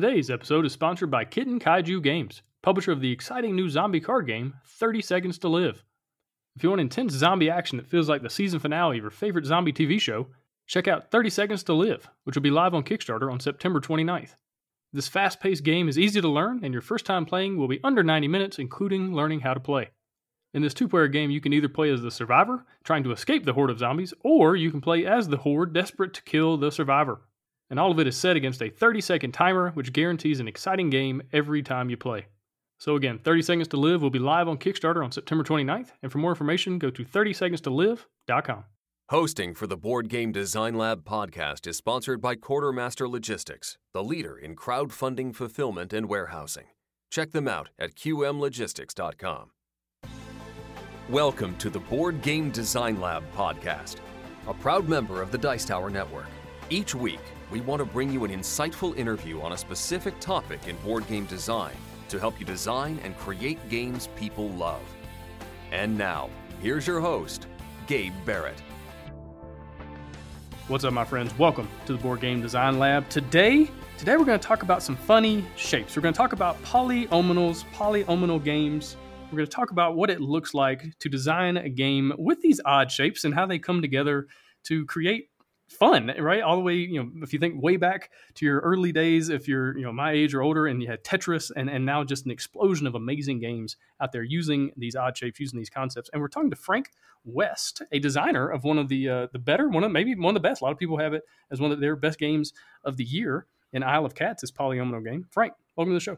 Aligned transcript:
Today's 0.00 0.30
episode 0.30 0.64
is 0.64 0.72
sponsored 0.72 1.10
by 1.10 1.24
Kitten 1.24 1.58
Kaiju 1.58 2.00
Games, 2.00 2.42
publisher 2.62 2.92
of 2.92 3.00
the 3.00 3.10
exciting 3.10 3.56
new 3.56 3.68
zombie 3.68 3.98
card 3.98 4.28
game, 4.28 4.54
30 4.64 5.02
Seconds 5.02 5.38
to 5.38 5.48
Live. 5.48 5.82
If 6.54 6.62
you 6.62 6.68
want 6.68 6.80
intense 6.80 7.14
zombie 7.14 7.50
action 7.50 7.78
that 7.78 7.88
feels 7.88 8.08
like 8.08 8.22
the 8.22 8.30
season 8.30 8.60
finale 8.60 8.98
of 8.98 9.02
your 9.02 9.10
favorite 9.10 9.44
zombie 9.44 9.72
TV 9.72 10.00
show, 10.00 10.28
check 10.68 10.86
out 10.86 11.10
30 11.10 11.30
Seconds 11.30 11.64
to 11.64 11.72
Live, 11.72 12.08
which 12.22 12.36
will 12.36 12.44
be 12.44 12.50
live 12.52 12.74
on 12.74 12.84
Kickstarter 12.84 13.28
on 13.28 13.40
September 13.40 13.80
29th. 13.80 14.36
This 14.92 15.08
fast 15.08 15.40
paced 15.40 15.64
game 15.64 15.88
is 15.88 15.98
easy 15.98 16.20
to 16.20 16.28
learn, 16.28 16.60
and 16.62 16.72
your 16.72 16.80
first 16.80 17.04
time 17.04 17.26
playing 17.26 17.56
will 17.56 17.66
be 17.66 17.80
under 17.82 18.04
90 18.04 18.28
minutes, 18.28 18.60
including 18.60 19.12
learning 19.12 19.40
how 19.40 19.52
to 19.52 19.58
play. 19.58 19.90
In 20.54 20.62
this 20.62 20.74
two 20.74 20.86
player 20.86 21.08
game, 21.08 21.32
you 21.32 21.40
can 21.40 21.52
either 21.52 21.68
play 21.68 21.90
as 21.90 22.02
the 22.02 22.12
survivor, 22.12 22.64
trying 22.84 23.02
to 23.02 23.10
escape 23.10 23.44
the 23.44 23.54
horde 23.54 23.70
of 23.70 23.80
zombies, 23.80 24.14
or 24.20 24.54
you 24.54 24.70
can 24.70 24.80
play 24.80 25.04
as 25.04 25.26
the 25.26 25.38
horde, 25.38 25.72
desperate 25.72 26.14
to 26.14 26.22
kill 26.22 26.56
the 26.56 26.70
survivor. 26.70 27.22
And 27.70 27.78
all 27.78 27.90
of 27.90 27.98
it 27.98 28.06
is 28.06 28.16
set 28.16 28.36
against 28.36 28.62
a 28.62 28.70
30 28.70 29.00
second 29.00 29.32
timer, 29.32 29.70
which 29.70 29.92
guarantees 29.92 30.40
an 30.40 30.48
exciting 30.48 30.90
game 30.90 31.22
every 31.32 31.62
time 31.62 31.90
you 31.90 31.96
play. 31.96 32.26
So 32.78 32.94
again, 32.94 33.18
30 33.18 33.42
Seconds 33.42 33.68
to 33.68 33.76
Live 33.76 34.02
will 34.02 34.10
be 34.10 34.20
live 34.20 34.48
on 34.48 34.56
Kickstarter 34.56 35.02
on 35.04 35.10
September 35.10 35.42
29th, 35.42 35.88
and 36.02 36.12
for 36.12 36.18
more 36.18 36.30
information, 36.30 36.78
go 36.78 36.90
to 36.90 37.04
30secondstolive.com. 37.04 38.64
Hosting 39.10 39.54
for 39.54 39.66
the 39.66 39.76
Board 39.76 40.08
Game 40.08 40.32
Design 40.32 40.74
Lab 40.74 41.02
podcast 41.04 41.66
is 41.66 41.76
sponsored 41.76 42.20
by 42.20 42.36
Quartermaster 42.36 43.08
Logistics, 43.08 43.78
the 43.92 44.04
leader 44.04 44.36
in 44.36 44.54
crowdfunding 44.54 45.34
fulfillment 45.34 45.92
and 45.92 46.08
warehousing. 46.08 46.66
Check 47.10 47.32
them 47.32 47.48
out 47.48 47.70
at 47.78 47.94
qmlogistics.com. 47.94 49.50
Welcome 51.08 51.56
to 51.56 51.70
the 51.70 51.80
Board 51.80 52.20
Game 52.20 52.50
Design 52.50 53.00
Lab 53.00 53.24
podcast, 53.34 53.96
a 54.46 54.52
proud 54.52 54.88
member 54.88 55.22
of 55.22 55.32
the 55.32 55.38
Dice 55.38 55.64
Tower 55.64 55.88
Network. 55.88 56.26
Each 56.68 56.94
week, 56.94 57.22
we 57.50 57.62
want 57.62 57.80
to 57.80 57.86
bring 57.86 58.12
you 58.12 58.24
an 58.24 58.30
insightful 58.30 58.94
interview 58.98 59.40
on 59.40 59.52
a 59.52 59.56
specific 59.56 60.18
topic 60.20 60.68
in 60.68 60.76
board 60.78 61.06
game 61.06 61.24
design 61.24 61.74
to 62.10 62.18
help 62.18 62.38
you 62.38 62.44
design 62.44 63.00
and 63.02 63.16
create 63.16 63.58
games 63.70 64.10
people 64.16 64.50
love. 64.50 64.82
And 65.72 65.96
now, 65.96 66.28
here's 66.60 66.86
your 66.86 67.00
host, 67.00 67.46
Gabe 67.86 68.12
Barrett. 68.26 68.60
What's 70.66 70.84
up, 70.84 70.92
my 70.92 71.06
friends? 71.06 71.36
Welcome 71.38 71.70
to 71.86 71.94
the 71.94 71.98
Board 71.98 72.20
Game 72.20 72.42
Design 72.42 72.78
Lab. 72.78 73.08
Today, 73.08 73.70
today 73.96 74.18
we're 74.18 74.26
going 74.26 74.38
to 74.38 74.46
talk 74.46 74.62
about 74.62 74.82
some 74.82 74.96
funny 74.96 75.42
shapes. 75.56 75.96
We're 75.96 76.02
going 76.02 76.12
to 76.12 76.18
talk 76.18 76.34
about 76.34 76.62
polyominoes, 76.64 77.64
polyominal 77.72 78.44
games. 78.44 78.98
We're 79.32 79.38
going 79.38 79.48
to 79.48 79.56
talk 79.56 79.70
about 79.70 79.96
what 79.96 80.10
it 80.10 80.20
looks 80.20 80.52
like 80.52 80.98
to 80.98 81.08
design 81.08 81.56
a 81.56 81.70
game 81.70 82.12
with 82.18 82.42
these 82.42 82.60
odd 82.66 82.90
shapes 82.90 83.24
and 83.24 83.34
how 83.34 83.46
they 83.46 83.58
come 83.58 83.80
together 83.80 84.26
to 84.64 84.84
create 84.84 85.30
fun, 85.68 86.12
right? 86.18 86.42
All 86.42 86.56
the 86.56 86.62
way, 86.62 86.74
you 86.74 87.02
know, 87.02 87.10
if 87.22 87.32
you 87.32 87.38
think 87.38 87.62
way 87.62 87.76
back 87.76 88.10
to 88.34 88.46
your 88.46 88.60
early 88.60 88.92
days, 88.92 89.28
if 89.28 89.46
you're, 89.46 89.76
you 89.76 89.84
know, 89.84 89.92
my 89.92 90.12
age 90.12 90.34
or 90.34 90.42
older, 90.42 90.66
and 90.66 90.82
you 90.82 90.88
had 90.88 91.04
Tetris, 91.04 91.50
and 91.54 91.68
and 91.70 91.84
now 91.84 92.04
just 92.04 92.24
an 92.24 92.30
explosion 92.30 92.86
of 92.86 92.94
amazing 92.94 93.38
games 93.40 93.76
out 94.00 94.12
there 94.12 94.22
using 94.22 94.72
these 94.76 94.96
odd 94.96 95.16
shapes, 95.16 95.38
using 95.40 95.58
these 95.58 95.70
concepts. 95.70 96.10
And 96.12 96.20
we're 96.20 96.28
talking 96.28 96.50
to 96.50 96.56
Frank 96.56 96.90
West, 97.24 97.82
a 97.92 97.98
designer 97.98 98.48
of 98.48 98.64
one 98.64 98.78
of 98.78 98.88
the 98.88 99.08
uh, 99.08 99.26
the 99.32 99.38
better, 99.38 99.68
one 99.68 99.84
of 99.84 99.92
maybe 99.92 100.14
one 100.14 100.36
of 100.36 100.42
the 100.42 100.48
best. 100.48 100.60
A 100.60 100.64
lot 100.64 100.72
of 100.72 100.78
people 100.78 100.98
have 100.98 101.14
it 101.14 101.22
as 101.50 101.60
one 101.60 101.72
of 101.72 101.80
their 101.80 101.96
best 101.96 102.18
games 102.18 102.52
of 102.84 102.96
the 102.96 103.04
year. 103.04 103.46
In 103.70 103.82
Isle 103.82 104.06
of 104.06 104.14
Cats, 104.14 104.40
this 104.40 104.50
polyomino 104.50 105.04
game. 105.04 105.26
Frank, 105.30 105.52
welcome 105.76 105.90
to 105.90 105.96
the 105.96 106.00
show. 106.00 106.16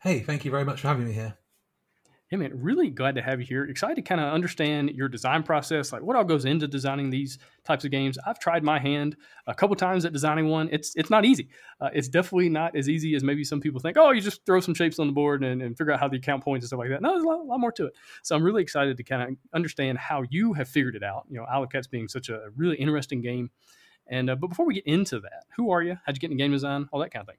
Hey, 0.00 0.18
thank 0.18 0.44
you 0.44 0.50
very 0.50 0.64
much 0.64 0.80
for 0.80 0.88
having 0.88 1.06
me 1.06 1.12
here. 1.12 1.36
Yeah, 2.30 2.36
man, 2.36 2.60
really 2.60 2.90
glad 2.90 3.14
to 3.14 3.22
have 3.22 3.40
you 3.40 3.46
here. 3.46 3.64
Excited 3.64 3.96
to 3.96 4.02
kind 4.02 4.20
of 4.20 4.34
understand 4.34 4.90
your 4.90 5.08
design 5.08 5.42
process, 5.42 5.92
like 5.92 6.02
what 6.02 6.14
all 6.14 6.24
goes 6.24 6.44
into 6.44 6.68
designing 6.68 7.08
these 7.08 7.38
types 7.64 7.86
of 7.86 7.90
games. 7.90 8.18
I've 8.26 8.38
tried 8.38 8.62
my 8.62 8.78
hand 8.78 9.16
a 9.46 9.54
couple 9.54 9.74
times 9.76 10.04
at 10.04 10.12
designing 10.12 10.48
one. 10.48 10.68
It's 10.70 10.94
it's 10.94 11.08
not 11.08 11.24
easy. 11.24 11.48
Uh, 11.80 11.88
it's 11.94 12.08
definitely 12.08 12.50
not 12.50 12.76
as 12.76 12.86
easy 12.86 13.14
as 13.14 13.24
maybe 13.24 13.44
some 13.44 13.60
people 13.62 13.80
think. 13.80 13.96
Oh, 13.96 14.10
you 14.10 14.20
just 14.20 14.44
throw 14.44 14.60
some 14.60 14.74
shapes 14.74 14.98
on 14.98 15.06
the 15.06 15.12
board 15.14 15.42
and, 15.42 15.62
and 15.62 15.78
figure 15.78 15.90
out 15.90 16.00
how 16.00 16.08
to 16.08 16.18
count 16.18 16.44
points 16.44 16.64
and 16.64 16.68
stuff 16.68 16.80
like 16.80 16.90
that. 16.90 17.00
No, 17.00 17.12
there's 17.12 17.24
a 17.24 17.26
lot, 17.26 17.40
a 17.40 17.44
lot, 17.44 17.60
more 17.60 17.72
to 17.72 17.86
it. 17.86 17.94
So 18.22 18.36
I'm 18.36 18.42
really 18.42 18.62
excited 18.62 18.98
to 18.98 19.02
kind 19.02 19.22
of 19.22 19.36
understand 19.54 19.96
how 19.96 20.22
you 20.28 20.52
have 20.52 20.68
figured 20.68 20.96
it 20.96 21.02
out. 21.02 21.24
You 21.30 21.38
know, 21.38 21.44
Isle 21.44 21.62
of 21.62 21.70
Cats 21.70 21.86
being 21.86 22.08
such 22.08 22.28
a 22.28 22.48
really 22.54 22.76
interesting 22.76 23.22
game. 23.22 23.50
And 24.06 24.28
uh, 24.28 24.36
but 24.36 24.48
before 24.48 24.66
we 24.66 24.74
get 24.74 24.86
into 24.86 25.18
that, 25.20 25.44
who 25.56 25.70
are 25.70 25.82
you? 25.82 25.96
How'd 26.04 26.16
you 26.16 26.20
get 26.20 26.30
into 26.30 26.42
game 26.42 26.52
design? 26.52 26.88
All 26.92 27.00
that 27.00 27.10
kind 27.10 27.22
of 27.22 27.28
thing. 27.28 27.38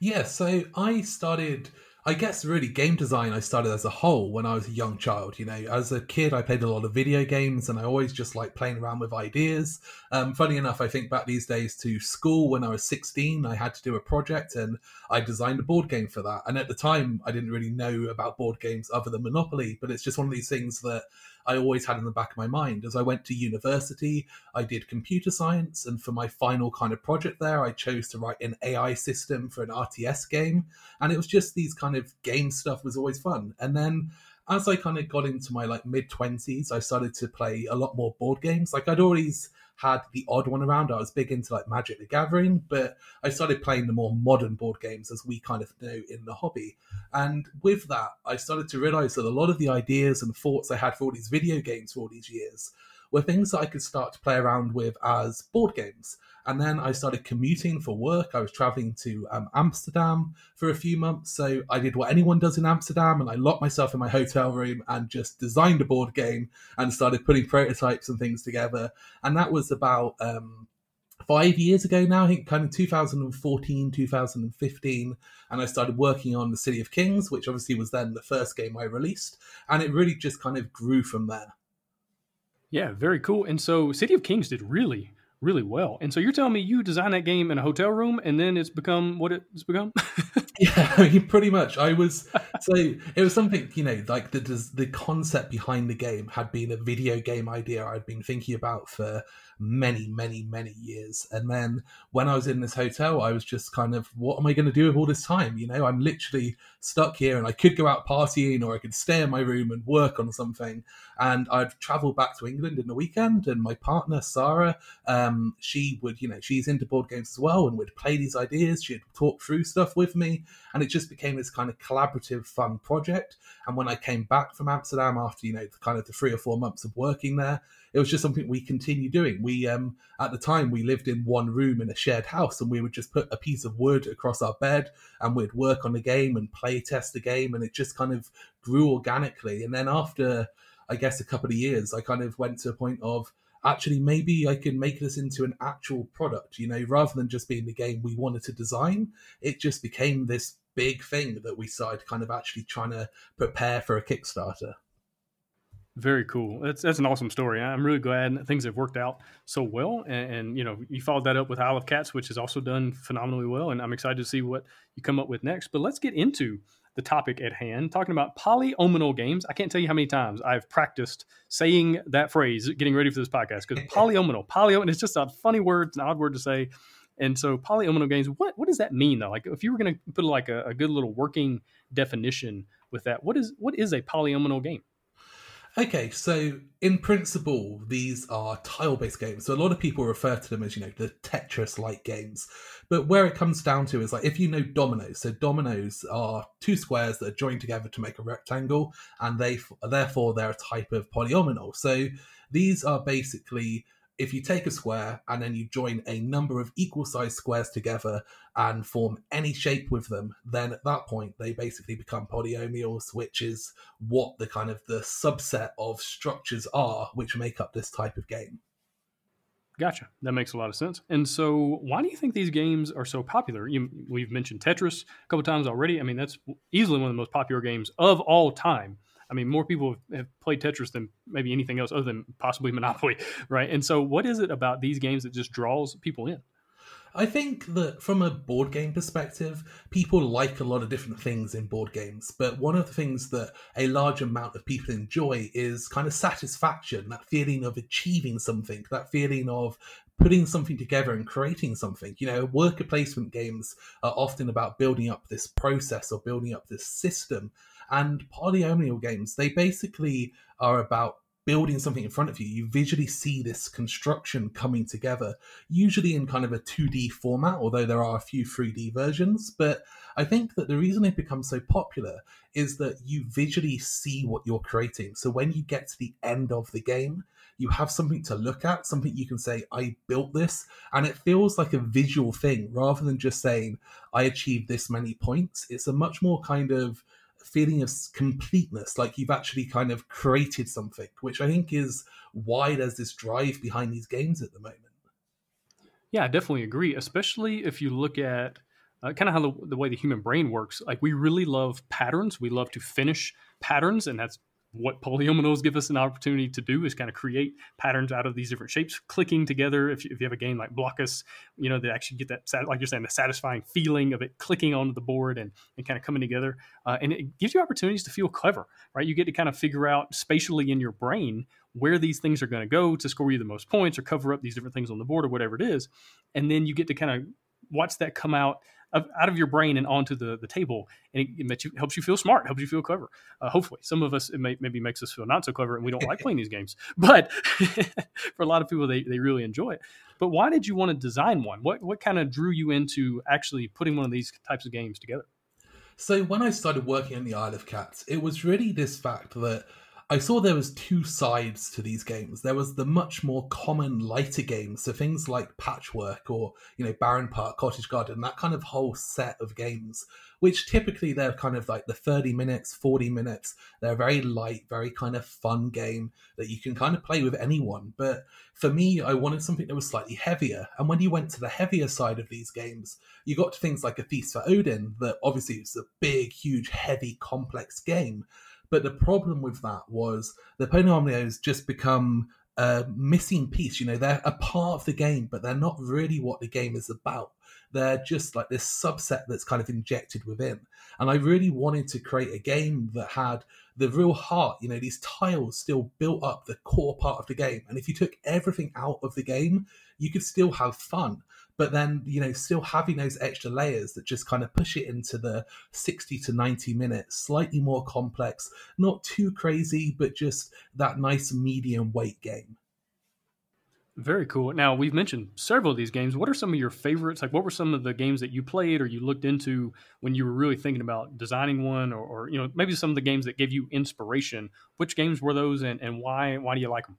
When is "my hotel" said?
64.00-64.52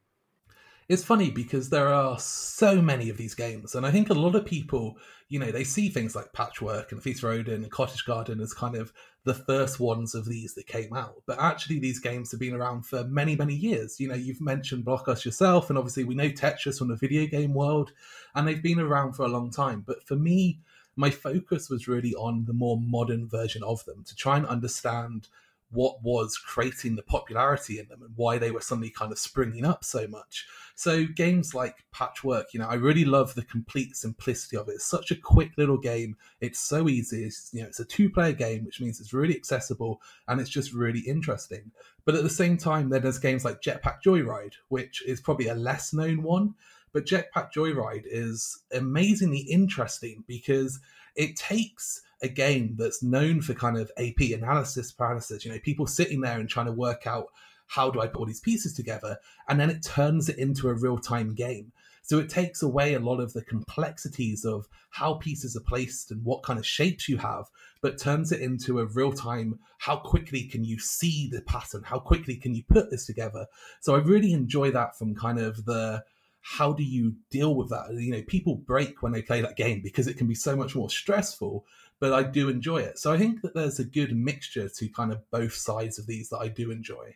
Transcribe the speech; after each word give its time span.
It's 0.87 1.03
funny 1.03 1.31
because 1.31 1.69
there 1.69 1.87
are 1.87 2.19
so 2.19 2.81
many 2.81 3.09
of 3.09 3.17
these 3.17 3.33
games, 3.33 3.75
and 3.75 3.85
I 3.85 3.91
think 3.91 4.09
a 4.09 4.13
lot 4.13 4.35
of 4.35 4.45
people, 4.45 4.97
you 5.29 5.39
know, 5.39 5.51
they 5.51 5.63
see 5.63 5.89
things 5.89 6.15
like 6.15 6.33
Patchwork 6.33 6.91
and 6.91 7.01
Feast 7.01 7.23
Odin 7.23 7.63
and 7.63 7.71
Cottage 7.71 8.05
Garden 8.05 8.39
as 8.39 8.53
kind 8.53 8.75
of 8.75 8.93
the 9.23 9.33
first 9.33 9.79
ones 9.79 10.13
of 10.13 10.25
these 10.25 10.53
that 10.53 10.67
came 10.67 10.93
out. 10.93 11.23
But 11.25 11.39
actually, 11.39 11.79
these 11.79 11.99
games 11.99 12.29
have 12.31 12.39
been 12.39 12.53
around 12.53 12.85
for 12.85 13.03
many, 13.05 13.35
many 13.35 13.55
years. 13.55 13.99
You 13.99 14.09
know, 14.09 14.15
you've 14.15 14.41
mentioned 14.41 14.85
Blokus 14.85 15.25
yourself, 15.25 15.69
and 15.69 15.77
obviously 15.77 16.03
we 16.03 16.13
know 16.13 16.29
Tetris 16.29 16.77
from 16.77 16.89
the 16.89 16.95
video 16.95 17.25
game 17.25 17.53
world, 17.53 17.91
and 18.35 18.47
they've 18.47 18.61
been 18.61 18.79
around 18.79 19.13
for 19.13 19.23
a 19.23 19.29
long 19.29 19.49
time. 19.49 19.83
But 19.85 20.05
for 20.07 20.15
me, 20.15 20.59
my 20.95 21.09
focus 21.09 21.69
was 21.69 21.87
really 21.87 22.13
on 22.13 22.45
the 22.45 22.53
more 22.53 22.79
modern 22.79 23.27
version 23.27 23.63
of 23.63 23.83
them 23.85 24.03
to 24.03 24.15
try 24.15 24.37
and 24.37 24.45
understand 24.45 25.27
what 25.75 26.01
was 26.01 26.37
creating 26.37 26.95
the 26.95 27.03
popularity 27.03 27.77
in 27.77 27.87
them 27.89 28.01
and 28.01 28.13
why 28.15 28.37
they 28.37 28.49
were 28.49 28.61
suddenly 28.61 28.89
kind 28.89 29.11
of 29.11 29.19
springing 29.19 29.65
up 29.65 29.83
so 29.83 30.07
much. 30.07 30.47
So 30.73 31.05
games 31.05 31.53
like 31.53 31.85
Patchwork, 31.91 32.53
you 32.53 32.59
know, 32.59 32.67
I 32.67 32.75
really 32.75 33.05
love 33.05 33.35
the 33.35 33.43
complete 33.43 33.95
simplicity 33.95 34.57
of 34.57 34.67
it. 34.67 34.75
It's 34.75 34.85
such 34.85 35.11
a 35.11 35.15
quick 35.15 35.51
little 35.57 35.77
game. 35.77 36.15
It's 36.41 36.59
so 36.59 36.89
easy. 36.89 37.25
It's, 37.25 37.49
you 37.53 37.61
know, 37.61 37.67
it's 37.67 37.79
a 37.79 37.85
two-player 37.85 38.33
game, 38.33 38.65
which 38.65 38.81
means 38.81 38.99
it's 38.99 39.13
really 39.13 39.35
accessible 39.35 40.01
and 40.27 40.41
it's 40.41 40.49
just 40.49 40.73
really 40.73 41.01
interesting. 41.01 41.71
But 42.05 42.15
at 42.15 42.23
the 42.23 42.29
same 42.29 42.57
time, 42.57 42.89
then 42.89 43.01
there's 43.01 43.19
games 43.19 43.45
like 43.45 43.61
Jetpack 43.61 43.97
Joyride, 44.05 44.55
which 44.69 45.05
is 45.05 45.21
probably 45.21 45.47
a 45.47 45.55
less 45.55 45.93
known 45.93 46.23
one. 46.23 46.55
But 46.93 47.05
Jetpack 47.05 47.51
Joyride 47.53 48.05
is 48.05 48.63
amazingly 48.71 49.39
interesting 49.39 50.23
because 50.27 50.79
it 51.15 51.35
takes 51.35 52.01
a 52.25 52.29
game 52.29 52.75
that's 52.77 53.01
known 53.01 53.41
for 53.41 53.53
kind 53.53 53.77
of 53.77 53.91
AP 53.97 54.31
analysis 54.33 54.91
paralysis, 54.91 55.45
you 55.45 55.51
know, 55.51 55.59
people 55.59 55.87
sitting 55.87 56.21
there 56.21 56.39
and 56.39 56.49
trying 56.49 56.65
to 56.65 56.71
work 56.71 57.07
out 57.07 57.27
how 57.67 57.89
do 57.89 58.01
I 58.01 58.07
put 58.07 58.19
all 58.19 58.25
these 58.25 58.41
pieces 58.41 58.73
together, 58.73 59.17
and 59.47 59.59
then 59.59 59.69
it 59.69 59.83
turns 59.83 60.29
it 60.29 60.37
into 60.37 60.69
a 60.69 60.73
real 60.73 60.97
time 60.97 61.33
game. 61.33 61.71
So 62.03 62.19
it 62.19 62.29
takes 62.29 62.61
away 62.61 62.93
a 62.93 62.99
lot 62.99 63.19
of 63.19 63.33
the 63.33 63.41
complexities 63.41 64.45
of 64.45 64.67
how 64.91 65.15
pieces 65.15 65.55
are 65.55 65.61
placed 65.61 66.11
and 66.11 66.23
what 66.23 66.43
kind 66.43 66.59
of 66.59 66.65
shapes 66.65 67.09
you 67.09 67.17
have, 67.17 67.45
but 67.81 67.97
turns 67.97 68.31
it 68.31 68.41
into 68.41 68.79
a 68.79 68.85
real 68.85 69.11
time 69.11 69.57
how 69.79 69.97
quickly 69.97 70.43
can 70.43 70.63
you 70.63 70.77
see 70.77 71.27
the 71.31 71.41
pattern? 71.41 71.81
How 71.83 71.97
quickly 71.97 72.35
can 72.35 72.53
you 72.53 72.63
put 72.63 72.91
this 72.91 73.07
together? 73.07 73.47
So 73.81 73.95
I 73.95 73.99
really 73.99 74.33
enjoy 74.33 74.69
that 74.71 74.95
from 74.97 75.15
kind 75.15 75.39
of 75.39 75.65
the 75.65 76.03
how 76.41 76.73
do 76.73 76.83
you 76.83 77.15
deal 77.31 77.55
with 77.55 77.69
that? 77.69 77.91
You 77.91 78.11
know, 78.11 78.21
people 78.21 78.55
break 78.55 79.01
when 79.01 79.11
they 79.11 79.23
play 79.23 79.41
that 79.41 79.57
game 79.57 79.81
because 79.81 80.05
it 80.05 80.15
can 80.15 80.27
be 80.27 80.35
so 80.35 80.55
much 80.55 80.75
more 80.75 80.91
stressful 80.91 81.65
but 82.09 82.13
I 82.13 82.21
do 82.21 82.49
enjoy 82.49 82.77
it. 82.77 82.99
So 82.99 83.11
I 83.11 83.17
think 83.17 83.41
that 83.41 83.55
there's 83.55 83.79
a 83.79 83.83
good 83.83 84.15
mixture 84.15 84.69
to 84.69 84.89
kind 84.89 85.11
of 85.11 85.27
both 85.31 85.53
sides 85.55 85.97
of 85.97 86.05
these 86.05 86.29
that 86.29 86.37
I 86.37 86.49
do 86.49 86.69
enjoy. 86.69 87.15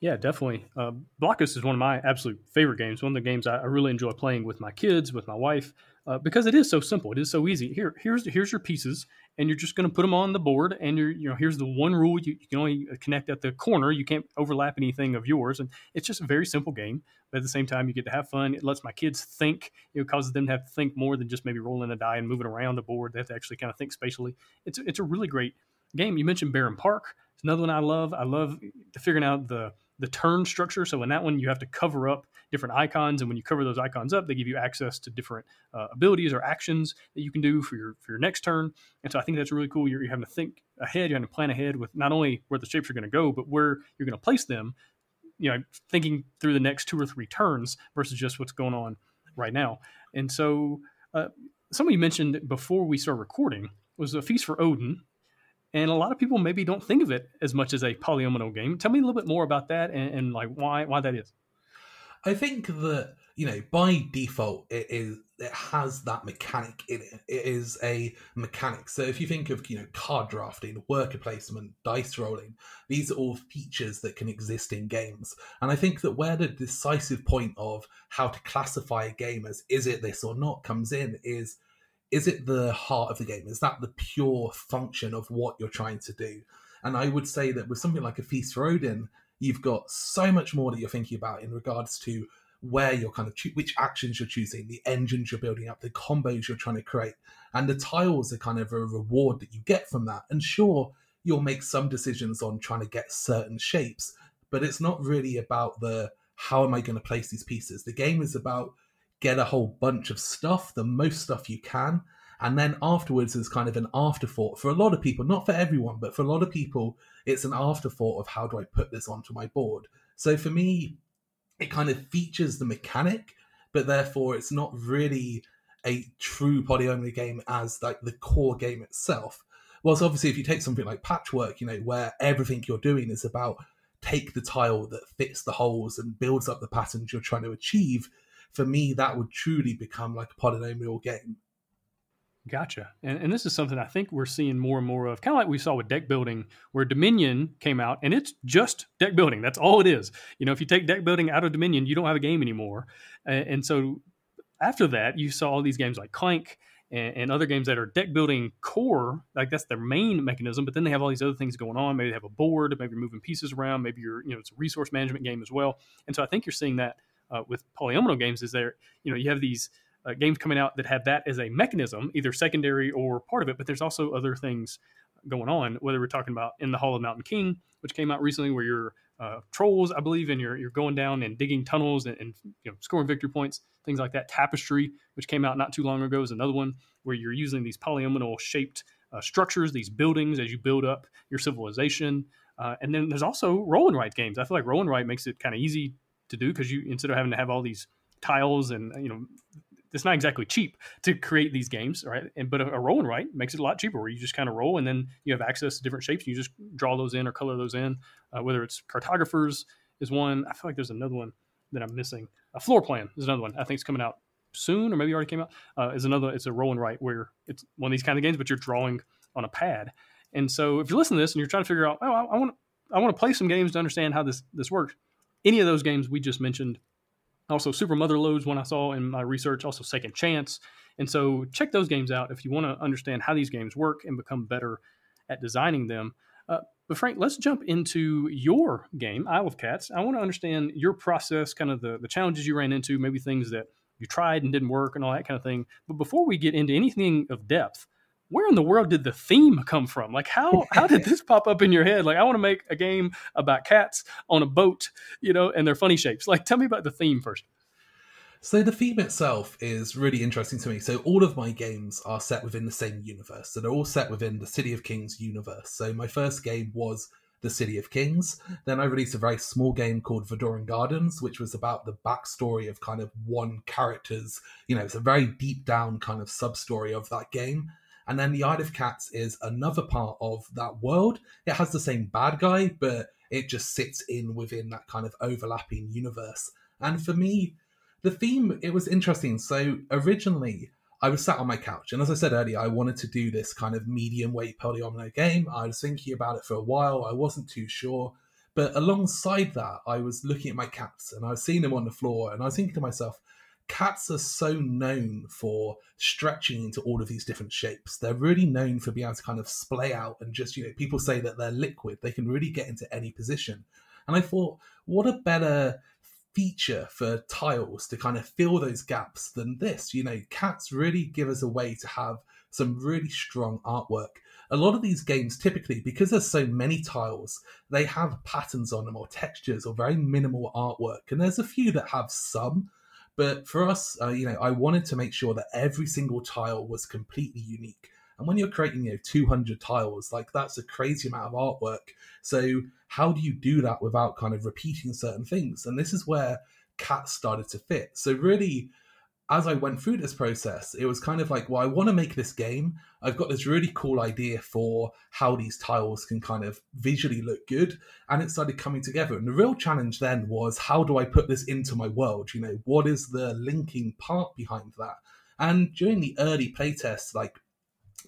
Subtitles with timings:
[0.00, 0.66] Yeah, definitely.
[0.76, 3.02] Uh, Blokus is one of my absolute favorite games.
[3.02, 5.72] One of the games I, I really enjoy playing with my kids, with my wife,
[6.06, 7.12] uh, because it is so simple.
[7.12, 7.72] It is so easy.
[7.72, 9.06] Here, here's here's your pieces,
[9.38, 10.74] and you're just going to put them on the board.
[10.80, 13.52] And you're you know here's the one rule: you, you, can only connect at the
[13.52, 13.92] corner.
[13.92, 15.60] You can't overlap anything of yours.
[15.60, 17.02] And it's just a very simple game.
[17.30, 18.54] But at the same time, you get to have fun.
[18.54, 19.72] It lets my kids think.
[19.94, 22.26] It causes them to have to think more than just maybe rolling a die and
[22.26, 23.12] moving around the board.
[23.12, 24.34] They have to actually kind of think spatially.
[24.64, 25.54] It's it's a really great
[25.96, 26.16] game.
[26.16, 27.00] You mentioned Barenpark.
[27.34, 28.14] It's another one I love.
[28.14, 28.58] I love
[28.98, 30.84] figuring out the the turn structure.
[30.84, 33.64] So in that one, you have to cover up different icons, and when you cover
[33.64, 37.30] those icons up, they give you access to different uh, abilities or actions that you
[37.30, 38.72] can do for your for your next turn.
[39.02, 39.88] And so I think that's really cool.
[39.88, 41.10] You're, you're having to think ahead.
[41.10, 43.32] You're having to plan ahead with not only where the shapes are going to go,
[43.32, 44.74] but where you're going to place them.
[45.38, 48.96] You know, thinking through the next two or three turns versus just what's going on
[49.36, 49.78] right now.
[50.12, 50.80] And so,
[51.14, 51.28] uh,
[51.72, 55.00] somebody mentioned before we start recording was a feast for Odin,
[55.72, 58.52] and a lot of people maybe don't think of it as much as a polyomino
[58.54, 58.76] game.
[58.76, 61.32] Tell me a little bit more about that and, and like why why that is.
[62.24, 67.20] I think that you know by default it is it has that mechanic in it.
[67.26, 68.90] It is a mechanic.
[68.90, 72.54] So if you think of you know card drafting, worker placement, dice rolling,
[72.88, 75.34] these are all features that can exist in games.
[75.62, 79.62] And I think that where the decisive point of how to classify a game as
[79.70, 81.56] is it this or not comes in is
[82.10, 83.46] is it the heart of the game?
[83.46, 86.42] Is that the pure function of what you're trying to do?
[86.82, 89.08] And I would say that with something like a Feast for Odin,
[89.40, 92.26] you've got so much more that you're thinking about in regards to
[92.60, 95.90] where you're kind of cho- which actions you're choosing, the engines you're building up, the
[95.90, 97.14] combos you're trying to create,
[97.54, 100.22] and the tiles are kind of a reward that you get from that.
[100.30, 100.92] And sure,
[101.24, 104.14] you'll make some decisions on trying to get certain shapes,
[104.50, 107.84] but it's not really about the how am I going to place these pieces.
[107.84, 108.72] The game is about
[109.20, 112.02] get a whole bunch of stuff, the most stuff you can.
[112.40, 115.52] And then afterwards is kind of an afterthought for a lot of people, not for
[115.52, 118.90] everyone, but for a lot of people, it's an afterthought of how do I put
[118.90, 119.86] this onto my board.
[120.16, 120.96] So for me,
[121.58, 123.34] it kind of features the mechanic,
[123.72, 125.44] but therefore it's not really
[125.86, 129.44] a true polyomino game as like the core game itself.
[129.82, 133.24] Whilst obviously if you take something like patchwork, you know, where everything you're doing is
[133.24, 133.56] about
[134.02, 137.52] take the tile that fits the holes and builds up the patterns you're trying to
[137.52, 138.08] achieve,
[138.52, 141.36] for me, that would truly become like a polyomino game.
[142.50, 142.90] Gotcha.
[143.02, 145.38] And, and this is something I think we're seeing more and more of, kind of
[145.38, 149.40] like we saw with deck building, where Dominion came out and it's just deck building.
[149.40, 150.10] That's all it is.
[150.38, 152.42] You know, if you take deck building out of Dominion, you don't have a game
[152.42, 152.88] anymore.
[153.24, 154.02] And, and so
[154.60, 156.58] after that, you saw all these games like Clank
[156.90, 160.64] and, and, other games that are deck building core, like that's their main mechanism.
[160.64, 161.96] But then they have all these other things going on.
[161.96, 164.50] Maybe they have a board, maybe you're moving pieces around, maybe you're, you know, it's
[164.50, 165.78] a resource management game as well.
[166.08, 166.96] And so I think you're seeing that
[167.30, 169.70] uh, with polyomino games is there you know you have these
[170.06, 173.48] uh, games coming out that have that as a mechanism either secondary or part of
[173.48, 174.78] it but there's also other things
[175.28, 178.22] going on whether we're talking about in the hall of mountain king which came out
[178.22, 182.06] recently where you're uh, trolls i believe and you're, you're going down and digging tunnels
[182.06, 185.72] and, and you know, scoring victory points things like that tapestry which came out not
[185.72, 189.90] too long ago is another one where you're using these polyomino shaped uh, structures these
[189.90, 192.24] buildings as you build up your civilization
[192.60, 194.38] uh, and then there's also roll and write games.
[194.38, 195.94] I feel like roll and write makes it kind of easy
[196.28, 197.86] to do because you instead of having to have all these
[198.20, 199.24] tiles and you know
[199.92, 202.24] it's not exactly cheap to create these games, right?
[202.36, 204.34] And but a, a roll and write makes it a lot cheaper, where you just
[204.34, 206.24] kind of roll and then you have access to different shapes.
[206.24, 207.98] And you just draw those in or color those in.
[208.32, 209.66] Uh, whether it's cartographers
[210.00, 210.44] is one.
[210.48, 211.32] I feel like there's another one
[211.72, 212.28] that I'm missing.
[212.54, 213.52] A floor plan is another one.
[213.58, 214.16] I think it's coming out
[214.52, 215.50] soon, or maybe already came out.
[215.76, 216.30] Uh, is another.
[216.30, 218.58] It's a roll and write where it's one of these kind of games, but you're
[218.58, 219.00] drawing
[219.36, 219.92] on a pad.
[220.32, 222.38] And so if you listen to this and you're trying to figure out, oh, I,
[222.38, 222.54] want
[222.92, 224.94] I want to play some games to understand how this this works
[225.44, 226.78] any of those games we just mentioned.
[227.50, 230.60] Also, Super Motherlode's one I saw in my research, also Second Chance.
[230.98, 234.00] And so check those games out if you want to understand how these games work
[234.04, 234.80] and become better
[235.28, 236.14] at designing them.
[236.48, 239.90] Uh, but Frank, let's jump into your game, Isle of Cats.
[239.94, 243.18] I want to understand your process, kind of the, the challenges you ran into, maybe
[243.18, 243.66] things that
[243.98, 245.66] you tried and didn't work and all that kind of thing.
[245.86, 247.86] But before we get into anything of depth,
[248.30, 250.12] where in the world did the theme come from?
[250.12, 252.04] Like how how did this pop up in your head?
[252.04, 255.66] Like I want to make a game about cats on a boat, you know, and
[255.66, 256.26] their funny shapes.
[256.26, 257.44] Like tell me about the theme first.
[258.42, 260.78] So the theme itself is really interesting to me.
[260.78, 263.50] So all of my games are set within the same universe.
[263.50, 265.68] So they're all set within the City of Kings universe.
[265.70, 267.10] So my first game was
[267.42, 268.40] the City of Kings.
[268.64, 272.68] Then I released a very small game called Vadoran Gardens, which was about the backstory
[272.68, 276.56] of kind of one character's, you know, it's a very deep down kind of sub
[276.56, 277.70] story of that game.
[278.10, 281.20] And then the Isle of Cats is another part of that world.
[281.46, 285.14] It has the same bad guy, but it just sits in within that kind of
[285.20, 286.50] overlapping universe.
[286.80, 287.54] And for me,
[288.02, 289.38] the theme, it was interesting.
[289.38, 292.96] So originally, I was sat on my couch, and as I said earlier, I wanted
[292.96, 295.46] to do this kind of medium weight polyomino game.
[295.48, 297.04] I was thinking about it for a while.
[297.04, 298.12] I wasn't too sure.
[298.56, 301.84] But alongside that, I was looking at my cats and I was seeing them on
[301.84, 303.20] the floor, and I was thinking to myself,
[303.70, 307.98] cats are so known for stretching into all of these different shapes.
[307.98, 310.72] They're really known for being able to kind of splay out and just, you know,
[310.76, 311.98] people say that they're liquid.
[312.02, 313.64] They can really get into any position.
[314.08, 315.78] And I thought, what a better
[316.34, 319.94] feature for tiles to kind of fill those gaps than this.
[319.94, 322.16] You know, cats really give us a way to have
[322.50, 324.18] some really strong artwork.
[324.50, 328.84] A lot of these games typically, because there's so many tiles, they have patterns on
[328.84, 331.12] them or textures or very minimal artwork.
[331.12, 332.68] And there's a few that have some,
[333.16, 336.66] but for us, uh, you know, I wanted to make sure that every single tile
[336.66, 337.90] was completely unique.
[338.18, 341.94] And when you're creating, you know, 200 tiles, like that's a crazy amount of artwork.
[342.22, 345.64] So how do you do that without kind of repeating certain things?
[345.64, 346.40] And this is where
[346.76, 347.90] cats started to fit.
[347.94, 348.70] So really,
[349.30, 351.92] as I went through this process, it was kind of like, well, I want to
[351.92, 352.74] make this game.
[353.00, 357.46] I've got this really cool idea for how these tiles can kind of visually look
[357.46, 357.78] good.
[358.08, 359.16] And it started coming together.
[359.16, 362.34] And the real challenge then was, how do I put this into my world?
[362.34, 364.96] You know, what is the linking part behind that?
[365.38, 367.38] And during the early playtests, like